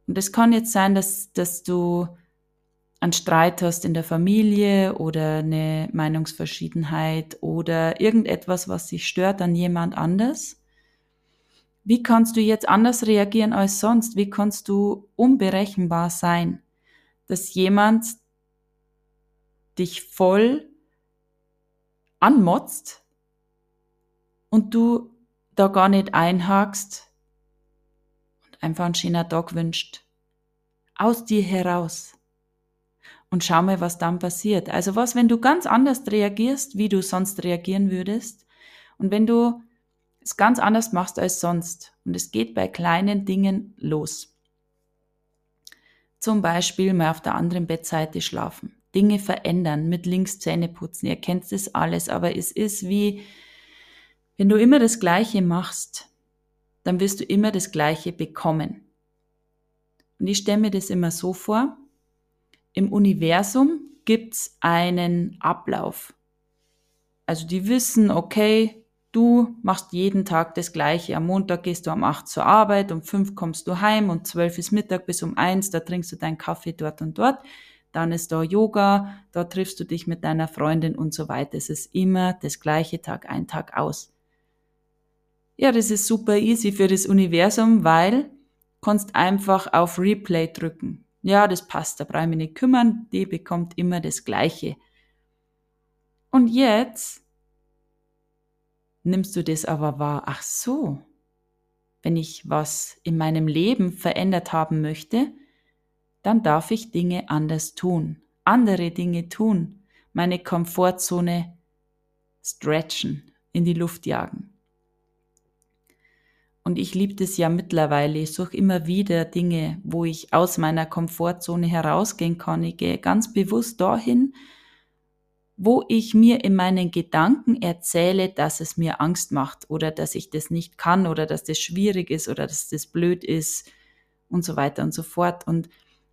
Und 0.06 0.18
es 0.18 0.32
kann 0.32 0.52
jetzt 0.52 0.70
sein, 0.70 0.94
dass, 0.94 1.32
dass 1.32 1.62
du 1.62 2.08
einen 3.00 3.12
Streit 3.12 3.62
hast 3.62 3.84
in 3.84 3.94
der 3.94 4.04
Familie 4.04 4.94
oder 4.94 5.38
eine 5.38 5.88
Meinungsverschiedenheit 5.92 7.38
oder 7.40 8.00
irgendetwas, 8.00 8.68
was 8.68 8.88
sich 8.88 9.06
stört 9.06 9.42
an 9.42 9.54
jemand 9.54 9.96
anders. 9.96 10.62
Wie 11.86 12.02
kannst 12.02 12.34
du 12.36 12.40
jetzt 12.40 12.68
anders 12.68 13.06
reagieren 13.06 13.52
als 13.52 13.78
sonst? 13.78 14.16
Wie 14.16 14.28
kannst 14.28 14.68
du 14.68 15.08
unberechenbar 15.14 16.10
sein, 16.10 16.60
dass 17.28 17.54
jemand 17.54 18.04
dich 19.78 20.02
voll 20.02 20.68
anmotzt 22.18 23.04
und 24.48 24.74
du 24.74 25.14
da 25.54 25.68
gar 25.68 25.88
nicht 25.88 26.12
einhakst 26.12 27.06
und 28.46 28.60
einfach 28.64 28.86
einen 28.86 28.96
schönen 28.96 29.28
Tag 29.28 29.54
wünscht. 29.54 30.04
Aus 30.96 31.24
dir 31.24 31.42
heraus. 31.42 32.14
und 33.30 33.44
schau 33.44 33.62
mal, 33.62 33.80
was 33.80 33.98
dann 33.98 34.18
passiert. 34.18 34.70
Also 34.70 34.96
was, 34.96 35.14
wenn 35.14 35.28
du 35.28 35.38
ganz 35.38 35.66
anders 35.66 36.02
reagierst, 36.08 36.78
wie 36.78 36.88
du 36.88 37.00
sonst 37.00 37.44
reagieren 37.44 37.92
würdest 37.92 38.44
und 38.98 39.12
wenn 39.12 39.26
du 39.26 39.62
es 40.26 40.36
ganz 40.36 40.58
anders 40.58 40.92
machst 40.92 41.18
als 41.18 41.40
sonst 41.40 41.92
und 42.04 42.16
es 42.16 42.32
geht 42.32 42.54
bei 42.54 42.66
kleinen 42.66 43.24
Dingen 43.24 43.74
los. 43.78 44.36
Zum 46.18 46.42
Beispiel 46.42 46.94
mal 46.94 47.10
auf 47.10 47.20
der 47.20 47.36
anderen 47.36 47.66
Bettseite 47.68 48.20
schlafen, 48.20 48.74
Dinge 48.94 49.20
verändern, 49.20 49.88
mit 49.88 50.04
links 50.04 50.40
Zähne 50.40 50.68
putzen. 50.68 51.06
Ihr 51.06 51.16
kennt 51.16 51.52
das 51.52 51.74
alles, 51.74 52.08
aber 52.08 52.36
es 52.36 52.50
ist 52.50 52.88
wie, 52.88 53.22
wenn 54.36 54.48
du 54.48 54.56
immer 54.56 54.80
das 54.80 54.98
Gleiche 54.98 55.42
machst, 55.42 56.08
dann 56.82 56.98
wirst 56.98 57.20
du 57.20 57.24
immer 57.24 57.52
das 57.52 57.70
Gleiche 57.70 58.12
bekommen. 58.12 58.84
Und 60.18 60.26
ich 60.26 60.38
stelle 60.38 60.58
mir 60.58 60.70
das 60.70 60.90
immer 60.90 61.12
so 61.12 61.34
vor, 61.34 61.76
im 62.72 62.92
Universum 62.92 63.80
gibt's 64.04 64.56
einen 64.60 65.36
Ablauf. 65.40 66.14
Also 67.26 67.46
die 67.46 67.68
wissen, 67.68 68.10
okay, 68.10 68.85
du 69.16 69.56
machst 69.62 69.92
jeden 69.92 70.26
Tag 70.26 70.54
das 70.54 70.72
Gleiche. 70.72 71.16
Am 71.16 71.26
Montag 71.26 71.62
gehst 71.62 71.86
du 71.86 71.90
um 71.90 72.04
8 72.04 72.28
zur 72.28 72.44
Arbeit, 72.44 72.92
um 72.92 73.02
5 73.02 73.34
kommst 73.34 73.66
du 73.66 73.80
heim, 73.80 74.10
um 74.10 74.24
12 74.24 74.58
ist 74.58 74.72
Mittag 74.72 75.06
bis 75.06 75.22
um 75.22 75.38
1, 75.38 75.70
da 75.70 75.80
trinkst 75.80 76.12
du 76.12 76.16
deinen 76.16 76.36
Kaffee 76.36 76.74
dort 76.74 77.00
und 77.00 77.18
dort. 77.18 77.42
Dann 77.92 78.12
ist 78.12 78.30
da 78.30 78.42
Yoga, 78.42 79.14
da 79.32 79.44
triffst 79.44 79.80
du 79.80 79.84
dich 79.84 80.06
mit 80.06 80.22
deiner 80.22 80.48
Freundin 80.48 80.94
und 80.96 81.14
so 81.14 81.30
weiter. 81.30 81.56
Es 81.56 81.70
ist 81.70 81.94
immer 81.94 82.34
das 82.34 82.60
gleiche 82.60 83.00
Tag 83.00 83.30
ein, 83.30 83.46
Tag 83.46 83.74
aus. 83.74 84.12
Ja, 85.56 85.72
das 85.72 85.90
ist 85.90 86.06
super 86.06 86.36
easy 86.36 86.70
für 86.70 86.86
das 86.86 87.06
Universum, 87.06 87.84
weil 87.84 88.30
kannst 88.82 89.14
einfach 89.14 89.72
auf 89.72 89.98
Replay 89.98 90.52
drücken. 90.52 91.06
Ja, 91.22 91.48
das 91.48 91.66
passt, 91.66 92.00
da 92.00 92.04
brauche 92.04 92.24
ich 92.24 92.28
mich 92.28 92.36
nicht 92.36 92.54
kümmern, 92.54 93.06
die 93.12 93.24
bekommt 93.24 93.78
immer 93.78 94.00
das 94.00 94.26
Gleiche. 94.26 94.76
Und 96.30 96.48
jetzt 96.48 97.25
nimmst 99.06 99.34
du 99.36 99.42
das 99.42 99.64
aber 99.64 99.98
wahr, 99.98 100.24
ach 100.26 100.42
so, 100.42 100.98
wenn 102.02 102.16
ich 102.16 102.48
was 102.48 103.00
in 103.02 103.16
meinem 103.16 103.48
Leben 103.48 103.92
verändert 103.92 104.52
haben 104.52 104.80
möchte, 104.80 105.32
dann 106.22 106.42
darf 106.42 106.70
ich 106.70 106.90
Dinge 106.90 107.28
anders 107.30 107.74
tun, 107.74 108.22
andere 108.44 108.90
Dinge 108.90 109.28
tun, 109.28 109.84
meine 110.12 110.38
Komfortzone 110.38 111.56
stretchen, 112.42 113.32
in 113.52 113.64
die 113.64 113.74
Luft 113.74 114.06
jagen. 114.06 114.52
Und 116.62 116.78
ich 116.78 116.94
liebe 116.94 117.14
das 117.14 117.36
ja 117.36 117.48
mittlerweile. 117.48 118.18
Ich 118.18 118.34
suche 118.34 118.56
immer 118.56 118.86
wieder 118.86 119.24
Dinge, 119.24 119.80
wo 119.84 120.04
ich 120.04 120.32
aus 120.32 120.58
meiner 120.58 120.84
Komfortzone 120.84 121.68
herausgehen 121.68 122.38
kann. 122.38 122.64
Ich 122.64 122.76
gehe 122.76 122.98
ganz 122.98 123.32
bewusst 123.32 123.80
dahin, 123.80 124.34
wo 125.56 125.84
ich 125.88 126.14
mir 126.14 126.44
in 126.44 126.54
meinen 126.54 126.90
Gedanken 126.90 127.60
erzähle, 127.62 128.28
dass 128.28 128.60
es 128.60 128.76
mir 128.76 129.00
Angst 129.00 129.32
macht 129.32 129.70
oder 129.70 129.90
dass 129.90 130.14
ich 130.14 130.30
das 130.30 130.50
nicht 130.50 130.76
kann 130.76 131.06
oder 131.06 131.26
dass 131.26 131.44
das 131.44 131.58
schwierig 131.58 132.10
ist 132.10 132.28
oder 132.28 132.46
dass 132.46 132.68
das 132.68 132.86
blöd 132.86 133.24
ist 133.24 133.70
und 134.28 134.44
so 134.44 134.56
weiter 134.56 134.82
und 134.82 134.92
so 134.92 135.02
fort. 135.02 135.46
Und 135.46 135.68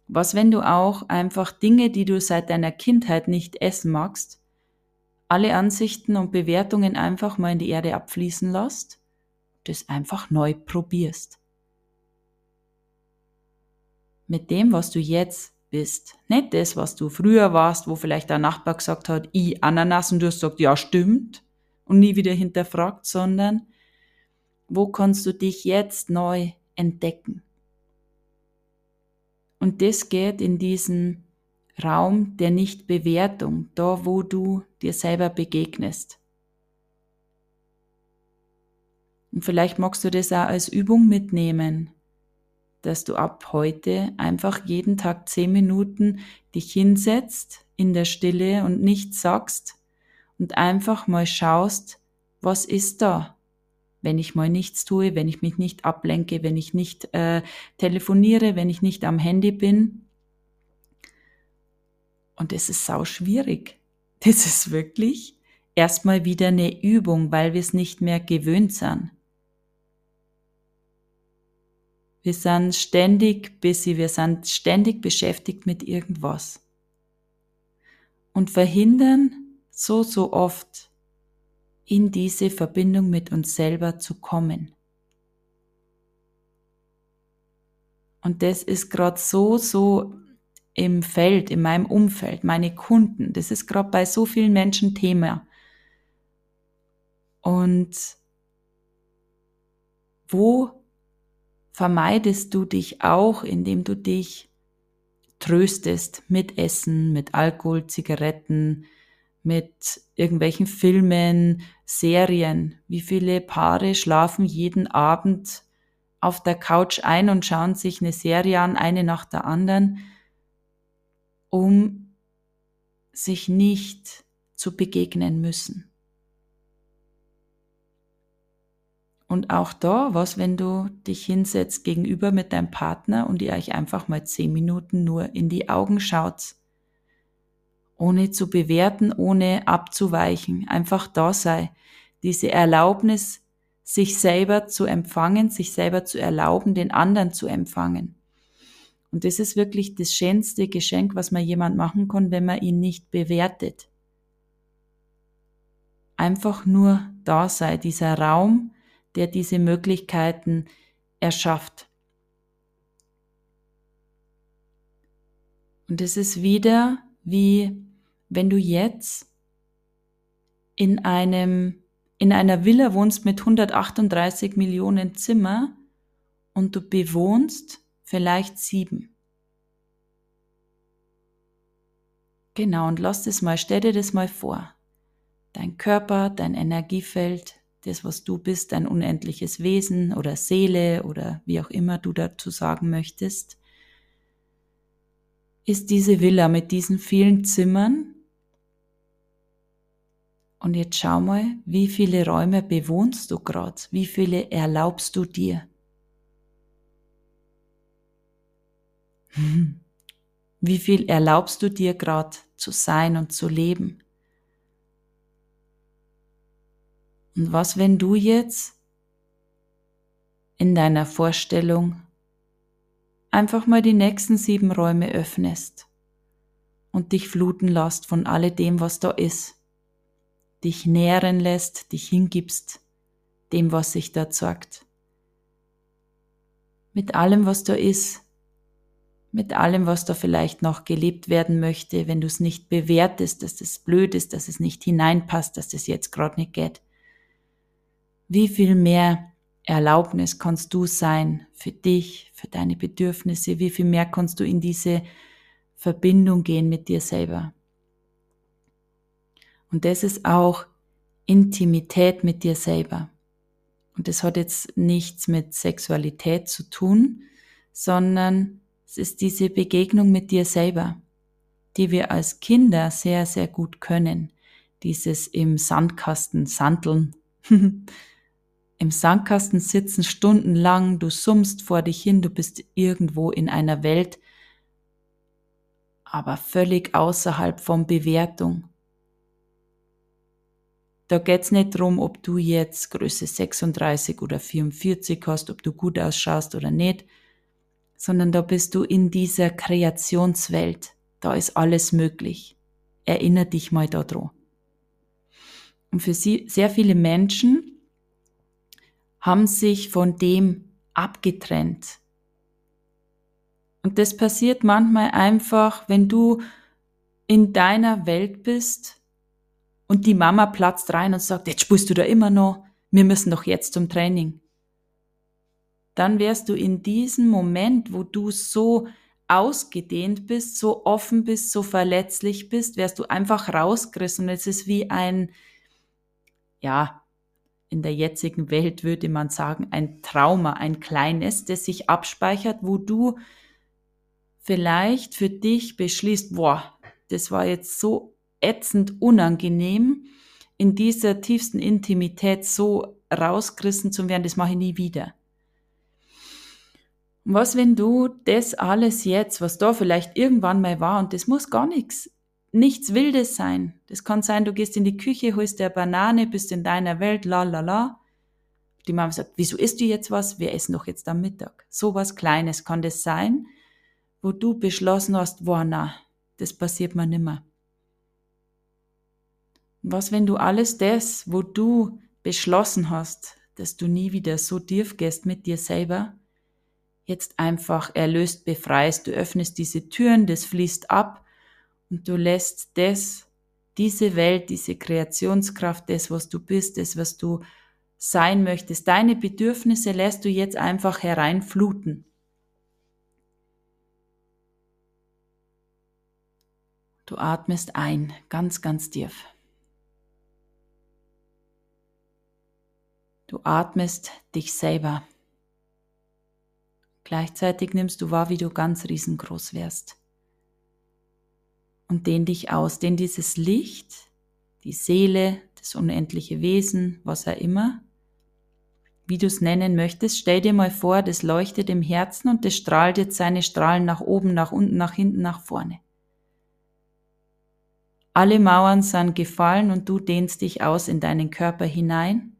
was, 0.07 0.33
wenn 0.33 0.51
du 0.51 0.61
auch 0.61 1.09
einfach 1.09 1.51
Dinge, 1.51 1.89
die 1.89 2.05
du 2.05 2.21
seit 2.21 2.49
deiner 2.49 2.71
Kindheit 2.71 3.27
nicht 3.27 3.61
essen 3.61 3.91
magst, 3.91 4.39
alle 5.27 5.55
Ansichten 5.55 6.15
und 6.15 6.31
Bewertungen 6.31 6.95
einfach 6.95 7.37
mal 7.37 7.51
in 7.53 7.59
die 7.59 7.69
Erde 7.69 7.95
abfließen 7.95 8.51
lässt 8.51 8.99
das 9.63 9.87
einfach 9.89 10.29
neu 10.29 10.53
probierst. 10.53 11.39
Mit 14.27 14.51
dem, 14.51 14.71
was 14.71 14.91
du 14.91 14.99
jetzt 14.99 15.52
bist. 15.73 16.13
Nicht 16.27 16.53
das, 16.53 16.75
was 16.77 16.95
du 16.95 17.09
früher 17.09 17.51
warst, 17.51 17.87
wo 17.87 17.95
vielleicht 17.95 18.29
der 18.29 18.37
Nachbar 18.37 18.75
gesagt 18.75 19.09
hat, 19.09 19.27
i 19.33 19.57
Ananas 19.61 20.11
und 20.11 20.19
du 20.19 20.27
hast 20.27 20.35
gesagt, 20.35 20.59
ja 20.59 20.77
stimmt 20.77 21.43
und 21.85 21.97
nie 21.97 22.15
wieder 22.15 22.31
hinterfragt, 22.31 23.07
sondern 23.07 23.63
wo 24.67 24.89
kannst 24.89 25.25
du 25.25 25.33
dich 25.33 25.63
jetzt 25.63 26.11
neu 26.11 26.51
entdecken? 26.75 27.41
Und 29.59 29.81
das 29.81 30.09
geht 30.09 30.41
in 30.41 30.59
diesen 30.59 31.23
Raum 31.83 32.37
der 32.37 32.51
Nichtbewertung, 32.51 33.71
da 33.73 34.05
wo 34.05 34.21
du 34.21 34.61
dir 34.83 34.93
selber 34.93 35.29
begegnest. 35.29 36.19
Und 39.31 39.43
vielleicht 39.43 39.79
magst 39.79 40.03
du 40.03 40.11
das 40.11 40.31
auch 40.31 40.45
als 40.45 40.67
Übung 40.67 41.07
mitnehmen, 41.07 41.89
dass 42.83 43.05
du 43.05 43.15
ab 43.15 43.51
heute 43.53 44.13
einfach 44.17 44.65
jeden 44.65 44.97
Tag 44.97 45.27
zehn 45.27 45.51
Minuten 45.51 46.19
dich 46.53 46.71
hinsetzt 46.71 47.65
in 47.75 47.93
der 47.93 48.05
Stille 48.05 48.63
und 48.65 48.81
nichts 48.81 49.21
sagst 49.21 49.75
und 50.37 50.57
einfach 50.57 51.07
mal 51.07 51.25
schaust, 51.25 51.99
was 52.41 52.65
ist 52.65 53.01
da, 53.01 53.37
wenn 54.01 54.19
ich 54.19 54.35
mal 54.35 54.49
nichts 54.49 54.83
tue, 54.83 55.15
wenn 55.15 55.29
ich 55.29 55.41
mich 55.41 55.57
nicht 55.57 55.85
ablenke, 55.85 56.43
wenn 56.43 56.57
ich 56.57 56.73
nicht 56.73 57.13
äh, 57.13 57.41
telefoniere, 57.77 58.55
wenn 58.55 58.69
ich 58.69 58.81
nicht 58.81 59.05
am 59.05 59.17
Handy 59.17 59.53
bin. 59.53 60.05
Und 62.35 62.51
das 62.51 62.69
ist 62.69 62.85
sau 62.85 63.05
schwierig. 63.05 63.79
Das 64.19 64.45
ist 64.45 64.71
wirklich 64.71 65.39
erstmal 65.73 66.25
wieder 66.25 66.49
eine 66.49 66.83
Übung, 66.83 67.31
weil 67.31 67.53
wir 67.53 67.61
es 67.61 67.73
nicht 67.73 68.01
mehr 68.01 68.19
gewöhnt 68.19 68.73
sind. 68.73 69.11
Wir 72.23 72.33
sind 72.33 72.73
ständig 72.73 73.59
busy, 73.59 73.97
wir 73.97 74.07
sind 74.07 74.47
ständig 74.47 75.01
beschäftigt 75.01 75.65
mit 75.65 75.83
irgendwas. 75.83 76.61
Und 78.31 78.49
verhindern 78.49 79.59
so, 79.69 80.03
so 80.03 80.31
oft 80.31 80.89
in 81.85 82.11
diese 82.11 82.49
Verbindung 82.49 83.09
mit 83.09 83.31
uns 83.31 83.55
selber 83.55 83.99
zu 83.99 84.15
kommen. 84.15 84.73
Und 88.21 88.41
das 88.41 88.63
ist 88.63 88.89
gerade 88.89 89.19
so, 89.19 89.57
so 89.57 90.15
im 90.73 91.03
Feld, 91.03 91.51
in 91.51 91.61
meinem 91.61 91.85
Umfeld, 91.85 92.45
meine 92.45 92.73
Kunden. 92.73 93.33
Das 93.33 93.51
ist 93.51 93.67
gerade 93.67 93.89
bei 93.89 94.05
so 94.05 94.25
vielen 94.25 94.53
Menschen 94.53 94.95
Thema. 94.95 95.45
Und 97.41 98.15
wo 100.29 100.82
vermeidest 101.73 102.53
du 102.53 102.65
dich 102.65 103.01
auch, 103.01 103.43
indem 103.43 103.83
du 103.83 103.95
dich 103.95 104.49
tröstest 105.39 106.23
mit 106.29 106.57
Essen, 106.57 107.11
mit 107.11 107.33
Alkohol, 107.33 107.87
Zigaretten, 107.87 108.85
mit 109.41 110.01
irgendwelchen 110.15 110.67
Filmen, 110.67 111.63
Serien. 111.85 112.79
Wie 112.87 113.01
viele 113.01 113.41
Paare 113.41 113.95
schlafen 113.95 114.45
jeden 114.45 114.87
Abend 114.87 115.63
auf 116.21 116.41
der 116.41 116.55
Couch 116.55 117.01
ein 117.03 117.27
und 117.29 117.45
schauen 117.45 117.75
sich 117.75 118.01
eine 118.01 118.13
Serie 118.13 118.61
an, 118.61 118.77
eine 118.77 119.03
nach 119.03 119.25
der 119.25 119.43
anderen, 119.43 119.99
um 121.49 122.15
sich 123.11 123.49
nicht 123.49 124.23
zu 124.55 124.77
begegnen 124.77 125.41
müssen. 125.41 125.92
Und 129.33 129.49
auch 129.49 129.73
da, 129.73 130.13
was, 130.13 130.37
wenn 130.37 130.57
du 130.57 130.91
dich 131.07 131.25
hinsetzt 131.25 131.83
gegenüber 131.83 132.31
mit 132.31 132.53
deinem 132.53 132.69
Partner 132.69 133.27
und 133.27 133.41
ihr 133.41 133.53
euch 133.53 133.73
einfach 133.73 134.07
mal 134.07 134.23
zehn 134.23 134.53
Minuten 134.53 135.03
nur 135.03 135.33
in 135.33 135.49
die 135.49 135.69
Augen 135.69 135.99
schaut, 135.99 136.53
ohne 137.97 138.29
zu 138.29 138.47
bewerten, 138.47 139.11
ohne 139.11 139.67
abzuweichen, 139.67 140.67
einfach 140.67 141.07
da 141.07 141.33
sei, 141.33 141.71
diese 142.21 142.51
Erlaubnis, 142.51 143.41
sich 143.81 144.19
selber 144.19 144.67
zu 144.67 144.85
empfangen, 144.85 145.49
sich 145.49 145.71
selber 145.71 146.05
zu 146.05 146.21
erlauben, 146.21 146.75
den 146.75 146.91
anderen 146.91 147.33
zu 147.33 147.47
empfangen. 147.47 148.13
Und 149.11 149.23
das 149.23 149.39
ist 149.39 149.55
wirklich 149.55 149.95
das 149.95 150.13
schönste 150.13 150.67
Geschenk, 150.67 151.15
was 151.15 151.31
man 151.31 151.41
jemand 151.41 151.75
machen 151.75 152.07
kann, 152.07 152.29
wenn 152.29 152.45
man 152.45 152.61
ihn 152.61 152.79
nicht 152.79 153.09
bewertet. 153.09 153.89
Einfach 156.17 156.67
nur 156.67 157.09
da 157.23 157.49
sei, 157.49 157.77
dieser 157.77 158.19
Raum, 158.19 158.69
der 159.15 159.27
diese 159.27 159.59
Möglichkeiten 159.59 160.65
erschafft. 161.19 161.87
Und 165.89 166.01
es 166.01 166.17
ist 166.17 166.41
wieder 166.41 167.03
wie 167.23 167.83
wenn 168.29 168.49
du 168.49 168.57
jetzt 168.57 169.27
in 170.75 171.05
einem 171.05 171.79
in 172.17 172.31
einer 172.31 172.63
Villa 172.63 172.93
wohnst 172.93 173.25
mit 173.25 173.41
138 173.41 174.55
Millionen 174.55 175.13
Zimmer 175.15 175.75
und 176.53 176.75
du 176.75 176.81
bewohnst 176.81 177.81
vielleicht 178.03 178.57
sieben. 178.57 179.15
Genau, 182.53 182.87
und 182.87 182.99
lass 182.99 183.23
das 183.23 183.41
mal, 183.41 183.57
stell 183.57 183.81
dir 183.81 183.93
das 183.93 184.13
mal 184.13 184.27
vor. 184.27 184.73
Dein 185.51 185.77
Körper, 185.77 186.29
dein 186.29 186.53
Energiefeld, 186.53 187.55
das, 187.85 188.03
was 188.03 188.23
du 188.23 188.37
bist, 188.37 188.71
dein 188.71 188.87
unendliches 188.87 189.61
Wesen 189.61 190.13
oder 190.13 190.35
Seele 190.35 191.03
oder 191.03 191.41
wie 191.45 191.59
auch 191.59 191.69
immer 191.69 191.97
du 191.97 192.13
dazu 192.13 192.49
sagen 192.49 192.89
möchtest, 192.89 193.57
ist 195.65 195.89
diese 195.89 196.19
Villa 196.19 196.47
mit 196.47 196.71
diesen 196.71 196.99
vielen 196.99 197.45
Zimmern. 197.45 198.15
Und 200.59 200.75
jetzt 200.75 200.97
schau 200.97 201.19
mal, 201.19 201.45
wie 201.65 201.87
viele 201.87 202.25
Räume 202.25 202.63
bewohnst 202.63 203.31
du 203.31 203.39
gerade? 203.39 203.81
Wie 203.91 204.05
viele 204.05 204.49
erlaubst 204.49 205.15
du 205.15 205.25
dir? 205.25 205.67
Wie 210.61 210.77
viel 210.77 211.09
erlaubst 211.09 211.61
du 211.61 211.69
dir 211.69 211.93
gerade 211.93 212.37
zu 212.55 212.71
sein 212.71 213.17
und 213.17 213.33
zu 213.33 213.49
leben? 213.49 214.02
Und 217.35 217.51
was, 217.51 217.77
wenn 217.77 217.97
du 217.97 218.15
jetzt 218.15 218.75
in 220.57 220.75
deiner 220.75 221.05
Vorstellung 221.05 222.01
einfach 223.31 223.65
mal 223.65 223.81
die 223.81 223.93
nächsten 223.93 224.37
sieben 224.37 224.71
Räume 224.71 225.11
öffnest 225.11 225.87
und 226.91 227.11
dich 227.11 227.27
fluten 227.27 227.67
lässt 227.67 228.05
von 228.05 228.27
alledem, 228.27 228.79
was 228.79 228.99
da 228.99 229.09
ist, 229.11 229.55
dich 230.63 230.85
nähren 230.85 231.39
lässt, 231.39 231.91
dich 231.91 232.07
hingibst 232.07 232.81
dem, 233.51 233.71
was 233.71 233.91
sich 233.91 234.11
da 234.11 234.29
zeigt. 234.29 234.85
Mit 236.93 237.15
allem, 237.15 237.45
was 237.45 237.63
da 237.63 237.73
ist, 237.73 238.21
mit 239.31 239.53
allem, 239.53 239.87
was 239.87 240.05
da 240.05 240.13
vielleicht 240.13 240.61
noch 240.61 240.85
gelebt 240.85 241.27
werden 241.27 241.59
möchte, 241.59 242.07
wenn 242.07 242.21
du 242.21 242.27
es 242.27 242.39
nicht 242.39 242.69
bewertest, 242.69 243.41
dass 243.41 243.55
das 243.55 243.79
blöd 243.79 244.13
ist, 244.13 244.33
dass 244.33 244.47
es 244.47 244.59
nicht 244.59 244.83
hineinpasst, 244.83 245.57
dass 245.57 245.69
das 245.69 245.87
jetzt 245.87 246.11
gerade 246.11 246.39
nicht 246.39 246.53
geht. 246.53 246.81
Wie 248.27 248.47
viel 248.47 248.75
mehr 248.75 249.31
Erlaubnis 249.65 250.39
kannst 250.39 250.73
du 250.73 250.85
sein 250.85 251.47
für 251.53 251.71
dich, 251.71 252.31
für 252.33 252.47
deine 252.47 252.75
Bedürfnisse? 252.75 253.59
Wie 253.59 253.69
viel 253.69 253.85
mehr 253.85 254.05
kannst 254.05 254.39
du 254.39 254.43
in 254.43 254.59
diese 254.59 255.03
Verbindung 255.75 256.43
gehen 256.43 256.69
mit 256.69 256.87
dir 256.87 257.01
selber? 257.01 257.53
Und 259.71 259.85
das 259.85 260.03
ist 260.03 260.25
auch 260.25 260.65
Intimität 261.25 262.23
mit 262.23 262.43
dir 262.43 262.55
selber. 262.55 263.09
Und 263.97 264.07
das 264.07 264.23
hat 264.23 264.37
jetzt 264.37 264.75
nichts 264.77 265.27
mit 265.27 265.53
Sexualität 265.53 266.49
zu 266.49 266.69
tun, 266.69 267.23
sondern 267.71 268.61
es 268.85 268.97
ist 268.97 269.21
diese 269.21 269.49
Begegnung 269.49 270.11
mit 270.11 270.31
dir 270.31 270.45
selber, 270.45 271.01
die 271.77 271.91
wir 271.91 272.11
als 272.11 272.39
Kinder 272.39 272.91
sehr, 272.91 273.25
sehr 273.25 273.47
gut 273.47 273.81
können. 273.81 274.31
Dieses 274.83 275.27
im 275.27 275.57
Sandkasten 275.57 276.45
sandeln. 276.45 277.15
Im 278.77 278.91
Sandkasten 278.91 279.59
sitzen 279.59 280.03
stundenlang, 280.03 280.99
du 280.99 281.09
summst 281.09 281.61
vor 281.61 281.81
dich 281.81 282.01
hin, 282.01 282.21
du 282.21 282.29
bist 282.29 282.63
irgendwo 282.73 283.31
in 283.31 283.49
einer 283.49 283.83
Welt, 283.83 284.19
aber 286.03 286.37
völlig 286.37 286.93
außerhalb 286.93 287.59
von 287.59 287.87
Bewertung. 287.87 288.69
Da 291.07 291.19
geht's 291.19 291.51
nicht 291.51 291.71
drum, 291.71 291.99
ob 291.99 292.23
du 292.23 292.37
jetzt 292.37 292.89
Größe 292.91 293.27
36 293.27 294.21
oder 294.21 294.39
44 294.39 295.23
hast, 295.27 295.49
ob 295.49 295.61
du 295.61 295.73
gut 295.73 295.99
ausschaust 295.99 296.55
oder 296.55 296.71
nicht, 296.71 297.05
sondern 297.97 298.31
da 298.31 298.41
bist 298.41 298.73
du 298.75 298.83
in 298.83 299.11
dieser 299.11 299.49
Kreationswelt. 299.49 300.95
Da 301.19 301.35
ist 301.35 301.55
alles 301.55 301.91
möglich. 301.91 302.57
Erinner 303.05 303.45
dich 303.45 303.71
mal 303.71 303.87
daran. 303.87 304.31
Und 305.91 305.99
für 305.99 306.13
sehr 306.13 306.69
viele 306.69 306.95
Menschen 306.95 307.72
haben 309.23 309.47
sich 309.47 309.89
von 309.89 310.17
dem 310.17 310.69
abgetrennt. 310.93 311.97
Und 313.81 313.97
das 313.97 314.15
passiert 314.15 314.63
manchmal 314.63 315.09
einfach, 315.09 315.89
wenn 315.89 316.07
du 316.07 316.41
in 317.25 317.51
deiner 317.51 318.05
Welt 318.05 318.43
bist 318.43 319.01
und 319.87 320.05
die 320.05 320.13
Mama 320.13 320.45
platzt 320.45 320.93
rein 320.93 321.15
und 321.15 321.21
sagt, 321.21 321.47
jetzt 321.47 321.61
spürst 321.61 321.89
du 321.89 321.95
da 321.95 322.03
immer 322.03 322.29
noch, 322.29 322.63
wir 322.91 323.03
müssen 323.03 323.31
doch 323.31 323.45
jetzt 323.45 323.73
zum 323.73 323.89
Training 323.89 324.39
dann 325.95 326.19
wärst 326.19 326.49
du 326.49 326.55
in 326.55 326.81
diesem 326.83 327.27
Moment, 327.27 327.93
wo 327.93 328.03
du 328.03 328.31
so 328.31 328.87
ausgedehnt 329.27 330.27
bist, 330.27 330.57
so 330.57 330.85
offen 330.85 331.23
bist, 331.23 331.51
so 331.51 331.63
verletzlich 331.63 332.49
bist, 332.49 332.77
wärst 332.77 332.99
du 332.99 333.05
einfach 333.05 333.53
rausgerissen. 333.53 334.25
Und 334.25 334.33
es 334.33 334.47
ist 334.47 334.67
wie 334.67 334.89
ein, 334.89 335.31
ja, 336.59 337.02
in 337.73 337.81
der 337.81 337.93
jetzigen 337.93 338.51
Welt 338.51 338.83
würde 338.83 339.09
man 339.09 339.29
sagen, 339.29 339.67
ein 339.71 340.01
Trauma, 340.03 340.53
ein 340.53 340.79
kleines, 340.79 341.43
das 341.43 341.65
sich 341.65 341.89
abspeichert, 341.89 342.59
wo 342.61 342.77
du 342.77 343.17
vielleicht 344.39 345.15
für 345.15 345.29
dich 345.29 345.75
beschließt, 345.75 346.35
boah, 346.35 346.77
das 347.09 347.31
war 347.31 347.45
jetzt 347.45 347.79
so 347.79 348.15
ätzend 348.39 349.01
unangenehm, 349.01 350.05
in 350.57 350.75
dieser 350.75 351.19
tiefsten 351.19 351.57
Intimität 351.57 352.45
so 352.45 353.01
rausgerissen 353.11 353.91
zu 353.91 354.07
werden, 354.07 354.23
das 354.23 354.37
mache 354.37 354.51
ich 354.51 354.57
nie 354.57 354.77
wieder. 354.77 355.15
Was, 357.25 357.55
wenn 357.55 357.75
du 357.75 358.09
das 358.25 358.53
alles 358.53 359.03
jetzt, 359.03 359.41
was 359.41 359.57
da 359.57 359.73
vielleicht 359.73 360.15
irgendwann 360.15 360.61
mal 360.61 360.79
war, 360.79 360.99
und 360.99 361.13
das 361.13 361.25
muss 361.25 361.49
gar 361.49 361.65
nichts, 361.65 362.12
nichts 362.53 362.93
Wildes 362.93 363.35
sein. 363.35 363.73
Das 363.87 364.03
kann 364.03 364.21
sein, 364.21 364.45
du 364.45 364.53
gehst 364.53 364.77
in 364.77 364.85
die 364.85 364.95
Küche, 364.95 365.35
holst 365.35 365.59
dir 365.59 365.65
eine 365.65 365.73
Banane, 365.73 366.27
bist 366.27 366.51
in 366.51 366.63
deiner 366.63 366.99
Welt, 366.99 367.25
la 367.25 367.43
la 367.43 367.59
la. 367.59 367.99
Die 368.87 368.93
Mama 368.93 369.11
sagt, 369.11 369.33
wieso 369.35 369.57
isst 369.57 369.81
du 369.81 369.85
jetzt 369.85 370.11
was? 370.11 370.39
Wir 370.39 370.53
essen 370.53 370.73
doch 370.73 370.87
jetzt 370.87 371.07
am 371.07 371.21
Mittag. 371.21 371.65
So 371.69 371.95
was 371.95 372.15
Kleines 372.15 372.63
kann 372.63 372.81
das 372.81 373.01
sein, 373.03 373.47
wo 374.21 374.31
du 374.31 374.59
beschlossen 374.59 375.17
hast, 375.17 375.45
boah, 375.45 375.63
na, 375.63 375.95
das 376.37 376.53
passiert 376.53 376.95
mir 376.95 377.07
nimmer. 377.07 377.43
Was, 379.81 380.11
wenn 380.11 380.25
du 380.25 380.37
alles 380.37 380.77
das, 380.77 381.29
wo 381.29 381.41
du 381.41 381.99
beschlossen 382.21 382.89
hast, 382.89 383.37
dass 383.55 383.77
du 383.77 383.87
nie 383.87 384.11
wieder 384.11 384.37
so 384.37 384.59
tief 384.59 384.97
gehst 384.97 385.25
mit 385.25 385.45
dir 385.45 385.57
selber, 385.57 386.13
jetzt 387.05 387.37
einfach 387.37 387.93
erlöst 387.95 388.45
befreist. 388.45 389.07
Du 389.07 389.11
öffnest 389.11 389.57
diese 389.57 389.89
Türen, 389.89 390.25
das 390.25 390.45
fließt 390.45 390.89
ab 390.89 391.22
und 391.93 392.07
du 392.07 392.15
lässt 392.15 392.75
das, 392.75 393.27
diese 393.77 394.15
Welt, 394.15 394.49
diese 394.49 394.75
Kreationskraft, 394.75 395.87
das, 395.91 396.09
was 396.09 396.27
du 396.27 396.39
bist, 396.39 396.79
das, 396.79 396.97
was 396.97 397.17
du 397.17 397.43
sein 397.97 398.43
möchtest, 398.43 398.87
deine 398.87 399.15
Bedürfnisse 399.15 399.91
lässt 399.91 400.25
du 400.25 400.29
jetzt 400.29 400.55
einfach 400.55 401.03
hereinfluten. 401.03 402.05
Du 407.05 407.15
atmest 407.15 407.75
ein, 407.75 408.11
ganz, 408.27 408.63
ganz 408.63 408.89
tief. 408.89 409.25
Du 413.27 413.39
atmest 413.43 414.09
dich 414.33 414.51
selber. 414.51 415.07
Gleichzeitig 417.03 417.75
nimmst 417.75 418.01
du 418.01 418.09
wahr, 418.09 418.29
wie 418.29 418.37
du 418.37 418.49
ganz 418.49 418.85
riesengroß 418.85 419.53
wärst. 419.53 420.02
Und 421.93 422.07
dehn 422.07 422.25
dich 422.25 422.51
aus, 422.51 422.79
dehn 422.79 422.97
dieses 422.97 423.37
Licht, 423.37 424.09
die 424.63 424.71
Seele, 424.73 425.37
das 425.59 425.75
unendliche 425.75 426.41
Wesen, 426.41 426.99
was 427.03 427.27
auch 427.27 427.37
immer, 427.37 427.83
wie 429.05 429.19
du 429.19 429.27
es 429.27 429.41
nennen 429.41 429.75
möchtest, 429.75 430.17
stell 430.17 430.41
dir 430.41 430.53
mal 430.53 430.71
vor, 430.71 431.03
das 431.03 431.21
leuchtet 431.21 431.69
im 431.69 431.83
Herzen 431.83 432.29
und 432.29 432.45
das 432.45 432.55
strahlt 432.55 432.97
jetzt 432.97 433.15
seine 433.15 433.43
Strahlen 433.43 433.85
nach 433.85 434.01
oben, 434.01 434.33
nach 434.33 434.51
unten, 434.51 434.75
nach 434.75 434.93
hinten, 434.93 435.21
nach 435.21 435.41
vorne. 435.41 435.81
Alle 438.15 438.39
Mauern 438.39 438.81
sind 438.81 439.13
gefallen 439.13 439.69
und 439.69 439.87
du 439.87 439.99
dehnst 439.99 440.41
dich 440.41 440.63
aus 440.63 440.87
in 440.87 440.99
deinen 440.99 441.29
Körper 441.29 441.65
hinein 441.65 442.33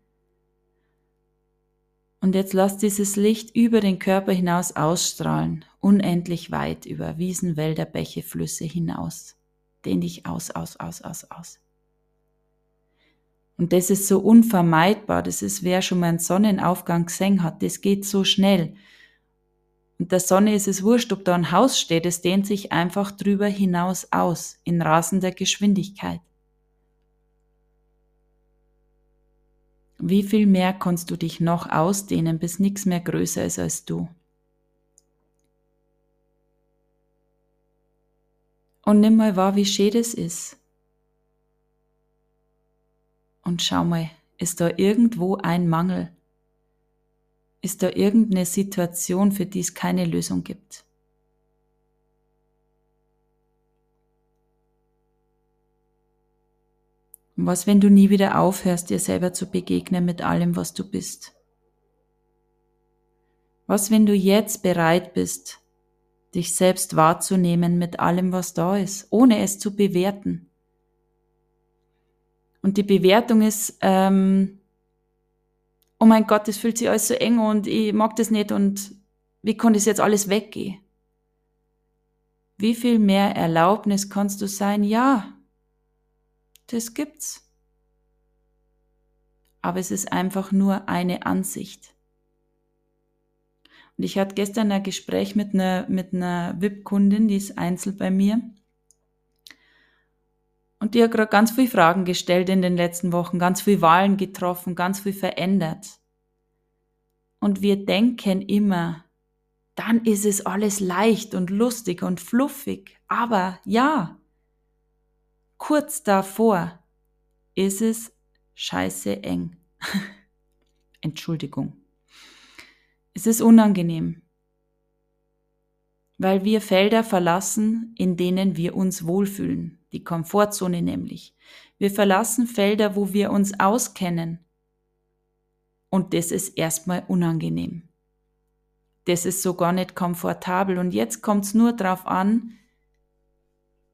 und 2.24 2.36
jetzt 2.36 2.54
lass 2.54 2.78
dieses 2.78 3.18
Licht 3.18 3.54
über 3.54 3.82
den 3.82 4.00
Körper 4.00 4.32
hinaus 4.32 4.78
ausstrahlen, 4.78 5.66
unendlich 5.82 6.52
weit 6.52 6.86
über 6.86 7.18
Wiesen, 7.18 7.58
Wälder, 7.58 7.84
Bäche, 7.84 8.24
Flüsse 8.24 8.63
hinaus. 8.63 9.36
Dehn 9.86 10.02
dich 10.02 10.26
aus, 10.26 10.52
aus, 10.52 10.78
aus, 10.78 11.02
aus, 11.02 11.30
aus. 11.30 11.60
Und 13.58 13.74
das 13.74 13.89
ist 13.89 14.08
so 14.08 14.19
unvermeidbar. 14.19 15.24
Das 15.24 15.41
ist, 15.41 15.63
wer 15.63 15.82
schon 15.82 16.00
mal 16.00 16.08
einen 16.08 16.19
Sonnenaufgang 16.19 17.06
gesehen 17.06 17.43
hat, 17.43 17.62
das 17.62 17.82
geht 17.82 18.06
so 18.06 18.24
schnell. 18.24 18.76
Und 20.00 20.12
der 20.12 20.19
Sonne 20.19 20.56
ist 20.56 20.67
es 20.67 20.84
wurscht, 20.84 21.13
ob 21.13 21.24
da 21.24 21.36
ein 21.36 21.52
Haus 21.52 21.80
steht, 21.80 22.06
es 22.06 22.22
dehnt 22.22 22.48
sich 22.48 22.72
einfach 22.72 23.12
drüber 23.12 23.48
hinaus 23.48 24.08
aus, 24.12 24.60
in 24.63 24.82
rasender 24.82 25.32
Geschwindigkeit. 25.32 26.19
Wie 30.00 30.24
viel 30.24 30.48
mehr 30.48 30.74
kannst 30.74 31.12
du 31.12 31.15
dich 31.15 31.39
noch 31.39 31.69
ausdehnen, 31.69 32.39
bis 32.39 32.60
nichts 32.60 32.86
mehr 32.86 33.00
größer 33.00 33.46
ist 33.46 33.60
als 33.60 33.86
du? 33.86 34.10
Und 38.86 39.00
nimm 39.00 39.15
mal 39.15 39.36
wahr, 39.36 39.56
wie 39.56 39.65
schön 39.65 39.91
das 39.91 40.13
ist. 40.13 40.58
Und 43.43 43.62
schau 43.62 43.84
mal, 43.84 44.10
ist 44.38 44.62
da 44.62 44.72
irgendwo 44.76 45.36
ein 45.38 45.67
Mangel? 45.67 46.12
Ist 47.62 47.82
da 47.82 47.89
irgendeine 47.89 48.46
Situation, 48.46 49.32
für 49.32 49.46
die 49.46 49.62
es 49.62 49.74
keine 49.74 50.06
Lösung 50.06 50.43
gibt? 50.43 50.86
Was, 57.36 57.65
wenn 57.67 57.80
du 57.80 57.89
nie 57.89 58.10
wieder 58.10 58.39
aufhörst, 58.39 58.89
dir 58.89 59.00
selber 59.00 59.34
zu 59.34 59.50
begegnen 59.50 60.06
mit 60.06 60.22
allem, 60.22 60.56
was 60.56 60.74
du 60.74 60.89
bist? 60.89 61.34
Was, 63.65 63.91
wenn 63.91 64.06
du 64.06 64.13
jetzt 64.13 64.62
bereit 64.62 65.13
bist, 65.13 65.62
dich 66.36 66.56
selbst 66.56 66.96
wahrzunehmen 66.96 67.78
mit 67.78 68.00
allem, 68.00 68.32
was 68.32 68.54
da 68.54 68.78
ist, 68.78 69.08
ohne 69.10 69.39
es 69.39 69.60
zu 69.60 69.76
bewerten? 69.76 70.50
Und 72.62 72.78
die 72.78 72.84
Bewertung 72.84 73.41
ist, 73.41 73.78
ähm, 73.82 74.62
oh 76.00 76.06
mein 76.06 76.26
Gott, 76.26 76.48
das 76.48 76.58
fühlt 76.58 76.78
sich 76.78 76.89
alles 76.89 77.08
so 77.08 77.13
eng 77.13 77.39
und 77.39 77.67
ich 77.67 77.93
mag 77.93 78.15
das 78.15 78.32
nicht 78.32 78.52
und 78.52 78.96
wie 79.41 79.58
kann 79.58 79.74
das 79.74 79.86
jetzt 79.86 80.00
alles 80.00 80.30
weggehen? 80.30 80.80
Wie 82.58 82.76
viel 82.76 83.00
mehr 83.00 83.36
Erlaubnis 83.36 84.10
kannst 84.10 84.41
du 84.41 84.48
sein? 84.48 84.84
Ja, 84.84 85.34
das 86.67 86.93
gibt's. 86.93 87.50
Aber 89.62 89.80
es 89.80 89.91
ist 89.91 90.12
einfach 90.12 90.52
nur 90.52 90.88
eine 90.88 91.26
Ansicht. 91.26 91.93
Und 93.97 94.03
ich 94.03 94.17
hatte 94.17 94.36
gestern 94.36 94.71
ein 94.71 94.84
Gespräch 94.84 95.36
mit 95.36 95.53
einer, 95.53 95.88
mit 95.89 96.13
einer 96.13 96.56
VIP-Kundin, 96.60 97.27
die 97.27 97.38
ist 97.38 97.58
einzeln 97.58 97.97
bei 97.97 98.10
mir. 98.10 98.41
Und 100.79 100.95
die 100.95 101.03
hat 101.03 101.12
gerade 101.12 101.29
ganz 101.29 101.51
viele 101.51 101.69
Fragen 101.69 102.03
gestellt 102.03 102.49
in 102.49 102.62
den 102.62 102.75
letzten 102.75 103.13
Wochen, 103.13 103.39
ganz 103.39 103.62
viele 103.62 103.82
Wahlen 103.82 104.17
getroffen, 104.17 104.75
ganz 104.75 104.99
viel 104.99 105.13
verändert. 105.13 105.99
Und 107.39 107.62
wir 107.62 107.86
denken 107.86 108.41
immer, 108.41 109.06
dann 109.75 110.03
ist 110.06 110.25
es 110.25 110.45
alles 110.45 110.79
leicht 110.79 111.36
und 111.36 111.49
lustig 111.49 112.03
und 112.03 112.19
fluffig. 112.19 112.99
Aber 113.08 113.60
ja, 113.65 114.19
kurz 115.58 116.03
davor 116.03 116.79
ist 117.56 117.82
es 117.82 118.12
scheiße 118.56 119.23
eng. 119.23 119.58
Entschuldigung. 121.01 121.83
Es 123.13 123.28
ist 123.28 123.41
unangenehm, 123.41 124.21
weil 126.17 126.43
wir 126.43 126.62
Felder 126.62 127.04
verlassen, 127.04 127.93
in 127.97 128.17
denen 128.17 128.58
wir 128.58 128.76
uns 128.76 129.06
wohlfühlen, 129.06 129.80
die 129.91 130.04
Komfortzone 130.04 130.82
nämlich. 130.82 131.36
Wir 131.78 131.91
verlassen 131.91 132.47
Felder, 132.47 132.95
wo 132.95 133.13
wir 133.13 133.32
uns 133.32 133.60
auskennen. 133.60 134.39
Und 135.89 136.13
das 136.13 136.32
ist 136.32 136.58
erstmal 136.58 137.04
unangenehm 137.08 137.89
das 139.06 139.26
ist 139.26 139.41
so 139.41 139.54
gar 139.54 139.73
nicht 139.73 139.95
komfortabel. 139.95 140.78
Und 140.78 140.93
jetzt 140.93 141.21
kommt 141.21 141.45
es 141.45 141.54
nur 141.54 141.73
darauf 141.73 142.06
an, 142.06 142.54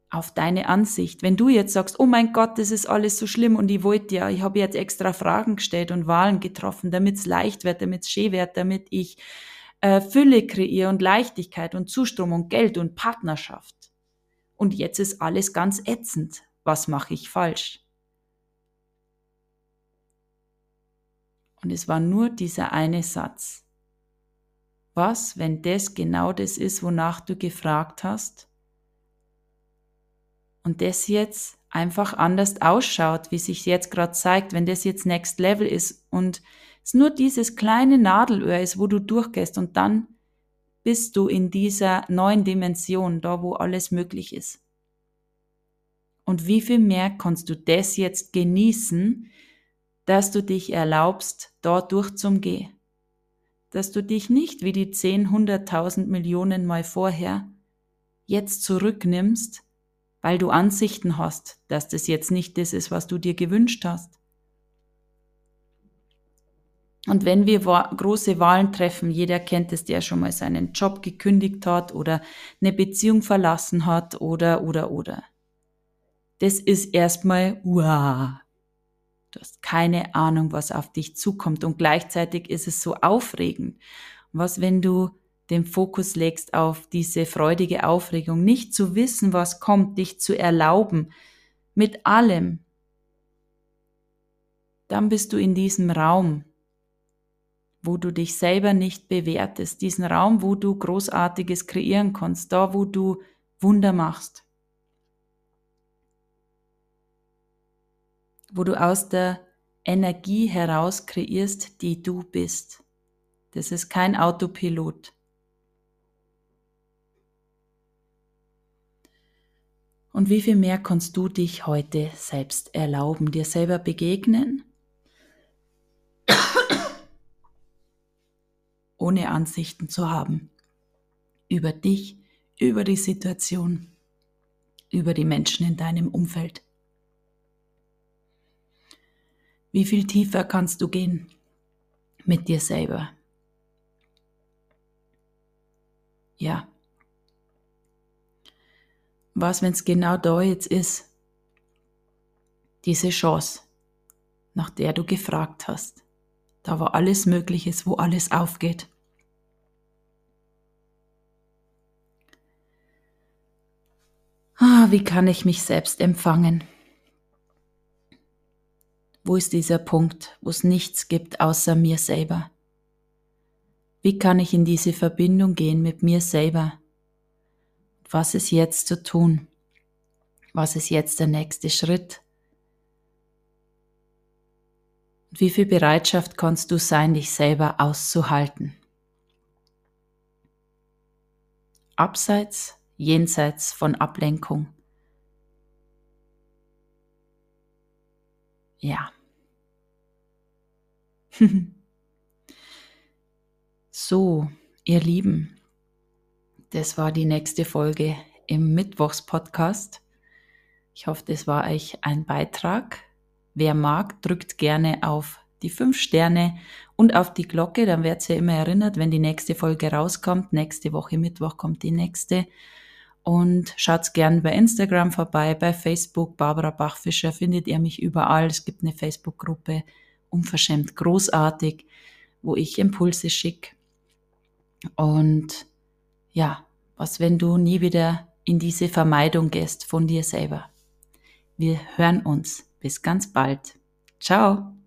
auf 0.09 0.33
deine 0.33 0.67
Ansicht. 0.67 1.21
Wenn 1.21 1.37
du 1.37 1.49
jetzt 1.49 1.73
sagst, 1.73 1.99
oh 1.99 2.05
mein 2.05 2.33
Gott, 2.33 2.57
das 2.57 2.71
ist 2.71 2.87
alles 2.87 3.19
so 3.19 3.27
schlimm 3.27 3.55
und 3.55 3.69
ich 3.69 3.83
wollte 3.83 4.15
ja, 4.15 4.29
ich 4.29 4.41
habe 4.41 4.59
jetzt 4.59 4.75
extra 4.75 5.13
Fragen 5.13 5.57
gestellt 5.57 5.91
und 5.91 6.07
Wahlen 6.07 6.39
getroffen, 6.39 6.89
damit 6.89 7.17
es 7.17 7.25
leicht 7.25 7.63
wird, 7.63 7.81
damit 7.81 8.03
es 8.03 8.09
schön 8.09 8.31
wird, 8.31 8.57
damit 8.57 8.87
ich 8.89 9.17
äh, 9.81 10.01
Fülle 10.01 10.47
kreiere 10.47 10.89
und 10.89 11.01
Leichtigkeit 11.01 11.75
und 11.75 11.89
Zuströmung, 11.89 12.49
Geld 12.49 12.77
und 12.77 12.95
Partnerschaft. 12.95 13.75
Und 14.55 14.73
jetzt 14.73 14.99
ist 14.99 15.21
alles 15.21 15.53
ganz 15.53 15.81
ätzend. 15.85 16.41
Was 16.63 16.87
mache 16.87 17.13
ich 17.13 17.29
falsch? 17.29 17.85
Und 21.61 21.71
es 21.71 21.87
war 21.87 21.99
nur 21.99 22.29
dieser 22.29 22.73
eine 22.73 23.03
Satz. 23.03 23.63
Was, 24.93 25.37
wenn 25.37 25.61
das 25.61 25.93
genau 25.93 26.33
das 26.33 26.57
ist, 26.57 26.83
wonach 26.83 27.21
du 27.21 27.35
gefragt 27.35 28.03
hast? 28.03 28.48
Und 30.69 30.81
das 30.81 31.07
jetzt 31.07 31.57
einfach 31.71 32.13
anders 32.13 32.61
ausschaut, 32.61 33.31
wie 33.31 33.39
sich 33.39 33.65
jetzt 33.65 33.89
gerade 33.89 34.11
zeigt, 34.13 34.53
wenn 34.53 34.67
das 34.67 34.83
jetzt 34.83 35.05
Next 35.05 35.39
Level 35.39 35.65
ist 35.65 36.05
und 36.11 36.43
es 36.83 36.93
nur 36.93 37.09
dieses 37.09 37.55
kleine 37.55 37.97
Nadelöhr 37.97 38.59
ist, 38.59 38.77
wo 38.77 38.85
du 38.85 38.99
durchgehst 38.99 39.57
und 39.57 39.77
dann 39.77 40.07
bist 40.83 41.17
du 41.17 41.27
in 41.27 41.49
dieser 41.49 42.05
neuen 42.07 42.43
Dimension, 42.43 43.19
da 43.19 43.41
wo 43.41 43.53
alles 43.53 43.89
möglich 43.89 44.35
ist. 44.35 44.61
Und 46.23 46.45
wie 46.45 46.61
viel 46.61 46.79
mehr 46.79 47.09
kannst 47.09 47.49
du 47.49 47.55
das 47.55 47.97
jetzt 47.97 48.31
genießen, 48.31 49.31
dass 50.05 50.29
du 50.29 50.43
dich 50.43 50.71
erlaubst, 50.71 51.53
dort 51.61 51.91
durchzugehen? 51.91 52.79
dass 53.71 53.91
du 53.91 54.01
dich 54.01 54.29
nicht 54.29 54.63
wie 54.63 54.71
die 54.71 54.91
zehn, 54.91 55.31
hunderttausend 55.31 56.07
Millionen 56.09 56.65
Mal 56.65 56.83
vorher 56.83 57.47
jetzt 58.25 58.63
zurücknimmst, 58.63 59.63
weil 60.21 60.37
du 60.37 60.49
Ansichten 60.49 61.17
hast, 61.17 61.59
dass 61.67 61.87
das 61.87 62.07
jetzt 62.07 62.31
nicht 62.31 62.57
das 62.57 62.73
ist, 62.73 62.91
was 62.91 63.07
du 63.07 63.17
dir 63.17 63.33
gewünscht 63.33 63.85
hast. 63.85 64.19
Und 67.07 67.25
wenn 67.25 67.47
wir 67.47 67.59
große 67.59 68.39
Wahlen 68.39 68.71
treffen, 68.71 69.09
jeder 69.09 69.39
kennt 69.39 69.71
es, 69.71 69.85
der 69.85 70.01
schon 70.01 70.19
mal 70.19 70.31
seinen 70.31 70.73
Job 70.73 71.01
gekündigt 71.01 71.65
hat 71.65 71.93
oder 71.93 72.21
eine 72.61 72.73
Beziehung 72.73 73.21
verlassen 73.21 73.85
hat 73.85 74.19
oder, 74.21 74.63
oder, 74.63 74.91
oder. 74.91 75.23
Das 76.39 76.59
ist 76.59 76.93
erstmal, 76.93 77.61
wow, 77.63 78.31
Du 79.31 79.39
hast 79.39 79.61
keine 79.61 80.15
Ahnung, 80.15 80.51
was 80.51 80.71
auf 80.71 80.91
dich 80.91 81.15
zukommt 81.15 81.63
und 81.63 81.77
gleichzeitig 81.77 82.49
ist 82.49 82.67
es 82.67 82.81
so 82.81 82.95
aufregend. 82.95 83.77
Was, 84.31 84.59
wenn 84.59 84.81
du 84.81 85.11
den 85.49 85.65
Fokus 85.65 86.15
legst 86.15 86.53
auf 86.53 86.87
diese 86.87 87.25
freudige 87.25 87.85
Aufregung, 87.85 88.43
nicht 88.43 88.73
zu 88.73 88.95
wissen, 88.95 89.33
was 89.33 89.59
kommt, 89.59 89.97
dich 89.97 90.19
zu 90.19 90.37
erlauben 90.37 91.11
mit 91.73 92.05
allem, 92.05 92.59
dann 94.87 95.09
bist 95.09 95.33
du 95.33 95.37
in 95.37 95.55
diesem 95.55 95.91
Raum, 95.91 96.43
wo 97.81 97.97
du 97.97 98.11
dich 98.11 98.37
selber 98.37 98.73
nicht 98.73 99.07
bewertest, 99.07 99.81
diesen 99.81 100.03
Raum, 100.03 100.41
wo 100.41 100.55
du 100.55 100.75
Großartiges 100.75 101.67
kreieren 101.67 102.13
kannst, 102.13 102.51
da, 102.51 102.73
wo 102.73 102.85
du 102.85 103.21
Wunder 103.59 103.93
machst. 103.93 104.43
wo 108.51 108.63
du 108.63 108.79
aus 108.79 109.09
der 109.09 109.39
Energie 109.85 110.47
heraus 110.47 111.05
kreierst, 111.05 111.81
die 111.81 112.01
du 112.01 112.23
bist. 112.23 112.83
Das 113.51 113.71
ist 113.71 113.89
kein 113.89 114.15
Autopilot. 114.15 115.13
Und 120.19 120.27
wie 120.29 120.41
viel 120.41 120.57
mehr 120.57 120.77
kannst 120.77 121.15
du 121.15 121.29
dich 121.29 121.65
heute 121.65 122.11
selbst 122.13 122.75
erlauben, 122.75 123.31
dir 123.31 123.45
selber 123.45 123.79
begegnen, 123.79 124.65
ohne 128.97 129.29
Ansichten 129.29 129.87
zu 129.87 130.09
haben 130.09 130.49
über 131.47 131.71
dich, 131.71 132.17
über 132.59 132.83
die 132.83 132.97
Situation, 132.97 133.95
über 134.91 135.13
die 135.13 135.23
Menschen 135.23 135.65
in 135.65 135.77
deinem 135.77 136.09
Umfeld. 136.09 136.65
Wie 139.71 139.85
viel 139.85 140.05
tiefer 140.05 140.43
kannst 140.43 140.81
du 140.81 140.89
gehen 140.89 141.31
mit 142.25 142.49
dir 142.49 142.59
selber? 142.59 143.13
Ja. 146.35 146.68
Was, 149.41 149.61
wenn 149.61 149.71
es 149.71 149.85
genau 149.85 150.17
da 150.17 150.41
jetzt 150.41 150.67
ist? 150.67 151.05
Diese 152.83 153.07
Chance, 153.07 153.61
nach 154.53 154.69
der 154.69 154.91
du 154.91 155.05
gefragt 155.05 155.69
hast. 155.69 156.03
Da 156.61 156.81
war 156.81 156.93
alles 156.93 157.25
Mögliches, 157.25 157.85
wo 157.85 157.93
alles 157.93 158.31
aufgeht. 158.33 158.89
Ah, 164.57 164.87
wie 164.89 165.05
kann 165.05 165.27
ich 165.27 165.45
mich 165.45 165.61
selbst 165.61 166.01
empfangen? 166.01 166.65
Wo 169.23 169.37
ist 169.37 169.53
dieser 169.53 169.77
Punkt, 169.77 170.37
wo 170.41 170.49
es 170.49 170.65
nichts 170.65 171.07
gibt 171.07 171.39
außer 171.39 171.75
mir 171.75 171.97
selber? 171.97 172.51
Wie 174.01 174.19
kann 174.19 174.39
ich 174.39 174.53
in 174.53 174.65
diese 174.65 174.91
Verbindung 174.91 175.55
gehen 175.55 175.81
mit 175.81 176.03
mir 176.03 176.19
selber? 176.19 176.77
Was 178.09 178.33
ist 178.33 178.49
jetzt 178.49 178.87
zu 178.87 179.03
tun? 179.03 179.47
Was 180.53 180.75
ist 180.75 180.89
jetzt 180.89 181.19
der 181.19 181.27
nächste 181.27 181.69
Schritt? 181.69 182.23
Und 185.29 185.39
wie 185.39 185.51
viel 185.51 185.67
Bereitschaft 185.67 186.35
kannst 186.35 186.71
du 186.71 186.79
sein, 186.79 187.13
dich 187.13 187.29
selber 187.29 187.79
auszuhalten? 187.79 188.75
Abseits, 191.95 192.79
jenseits 192.97 193.71
von 193.71 193.93
Ablenkung. 193.95 194.73
Ja. 198.79 199.11
so, 203.91 204.49
ihr 204.83 204.99
Lieben, 204.99 205.58
das 206.71 206.97
war 206.97 207.11
die 207.11 207.25
nächste 207.25 207.65
Folge 207.65 208.15
im 208.47 208.73
Mittwochspodcast. 208.73 210.01
Ich 210.93 211.07
hoffe, 211.07 211.23
das 211.25 211.47
war 211.47 211.69
euch 211.69 211.97
ein 212.01 212.25
Beitrag 212.25 212.99
wer 213.59 213.73
mag, 213.73 214.21
drückt 214.21 214.57
gerne 214.57 214.99
auf 215.01 215.39
die 215.61 215.69
fünf 215.69 215.99
Sterne 215.99 216.57
und 216.95 217.15
auf 217.15 217.33
die 217.33 217.47
Glocke, 217.47 217.85
dann 217.85 218.03
werdet 218.03 218.29
ihr 218.29 218.37
immer 218.37 218.53
erinnert, 218.53 218.97
wenn 218.97 219.11
die 219.11 219.19
nächste 219.19 219.55
Folge 219.55 219.91
rauskommt. 219.91 220.53
Nächste 220.53 220.93
Woche 220.93 221.17
Mittwoch 221.17 221.57
kommt 221.57 221.83
die 221.83 221.91
nächste. 221.91 222.47
Und 223.23 223.73
schaut 223.75 224.13
gern 224.13 224.41
bei 224.41 224.53
Instagram 224.53 225.11
vorbei, 225.11 225.53
bei 225.53 225.73
Facebook, 225.73 226.37
Barbara 226.37 226.71
Bachfischer, 226.71 227.33
findet 227.33 227.67
ihr 227.67 227.79
mich 227.79 228.01
überall. 228.01 228.47
Es 228.47 228.63
gibt 228.63 228.81
eine 228.81 228.93
Facebook-Gruppe, 228.93 229.83
unverschämt 230.29 230.95
großartig, 230.95 231.85
wo 232.41 232.55
ich 232.55 232.79
Impulse 232.79 233.29
schicke. 233.29 233.71
Und 234.95 235.65
ja, 236.39 236.65
was, 236.95 237.19
wenn 237.19 237.37
du 237.37 237.57
nie 237.57 237.81
wieder 237.81 238.29
in 238.45 238.59
diese 238.59 238.87
Vermeidung 238.87 239.51
gehst 239.51 239.85
von 239.85 240.07
dir 240.07 240.23
selber? 240.23 240.69
Wir 241.57 241.79
hören 241.97 242.21
uns. 242.21 242.65
Bis 242.79 243.01
ganz 243.01 243.33
bald. 243.33 243.77
Ciao. 244.21 244.78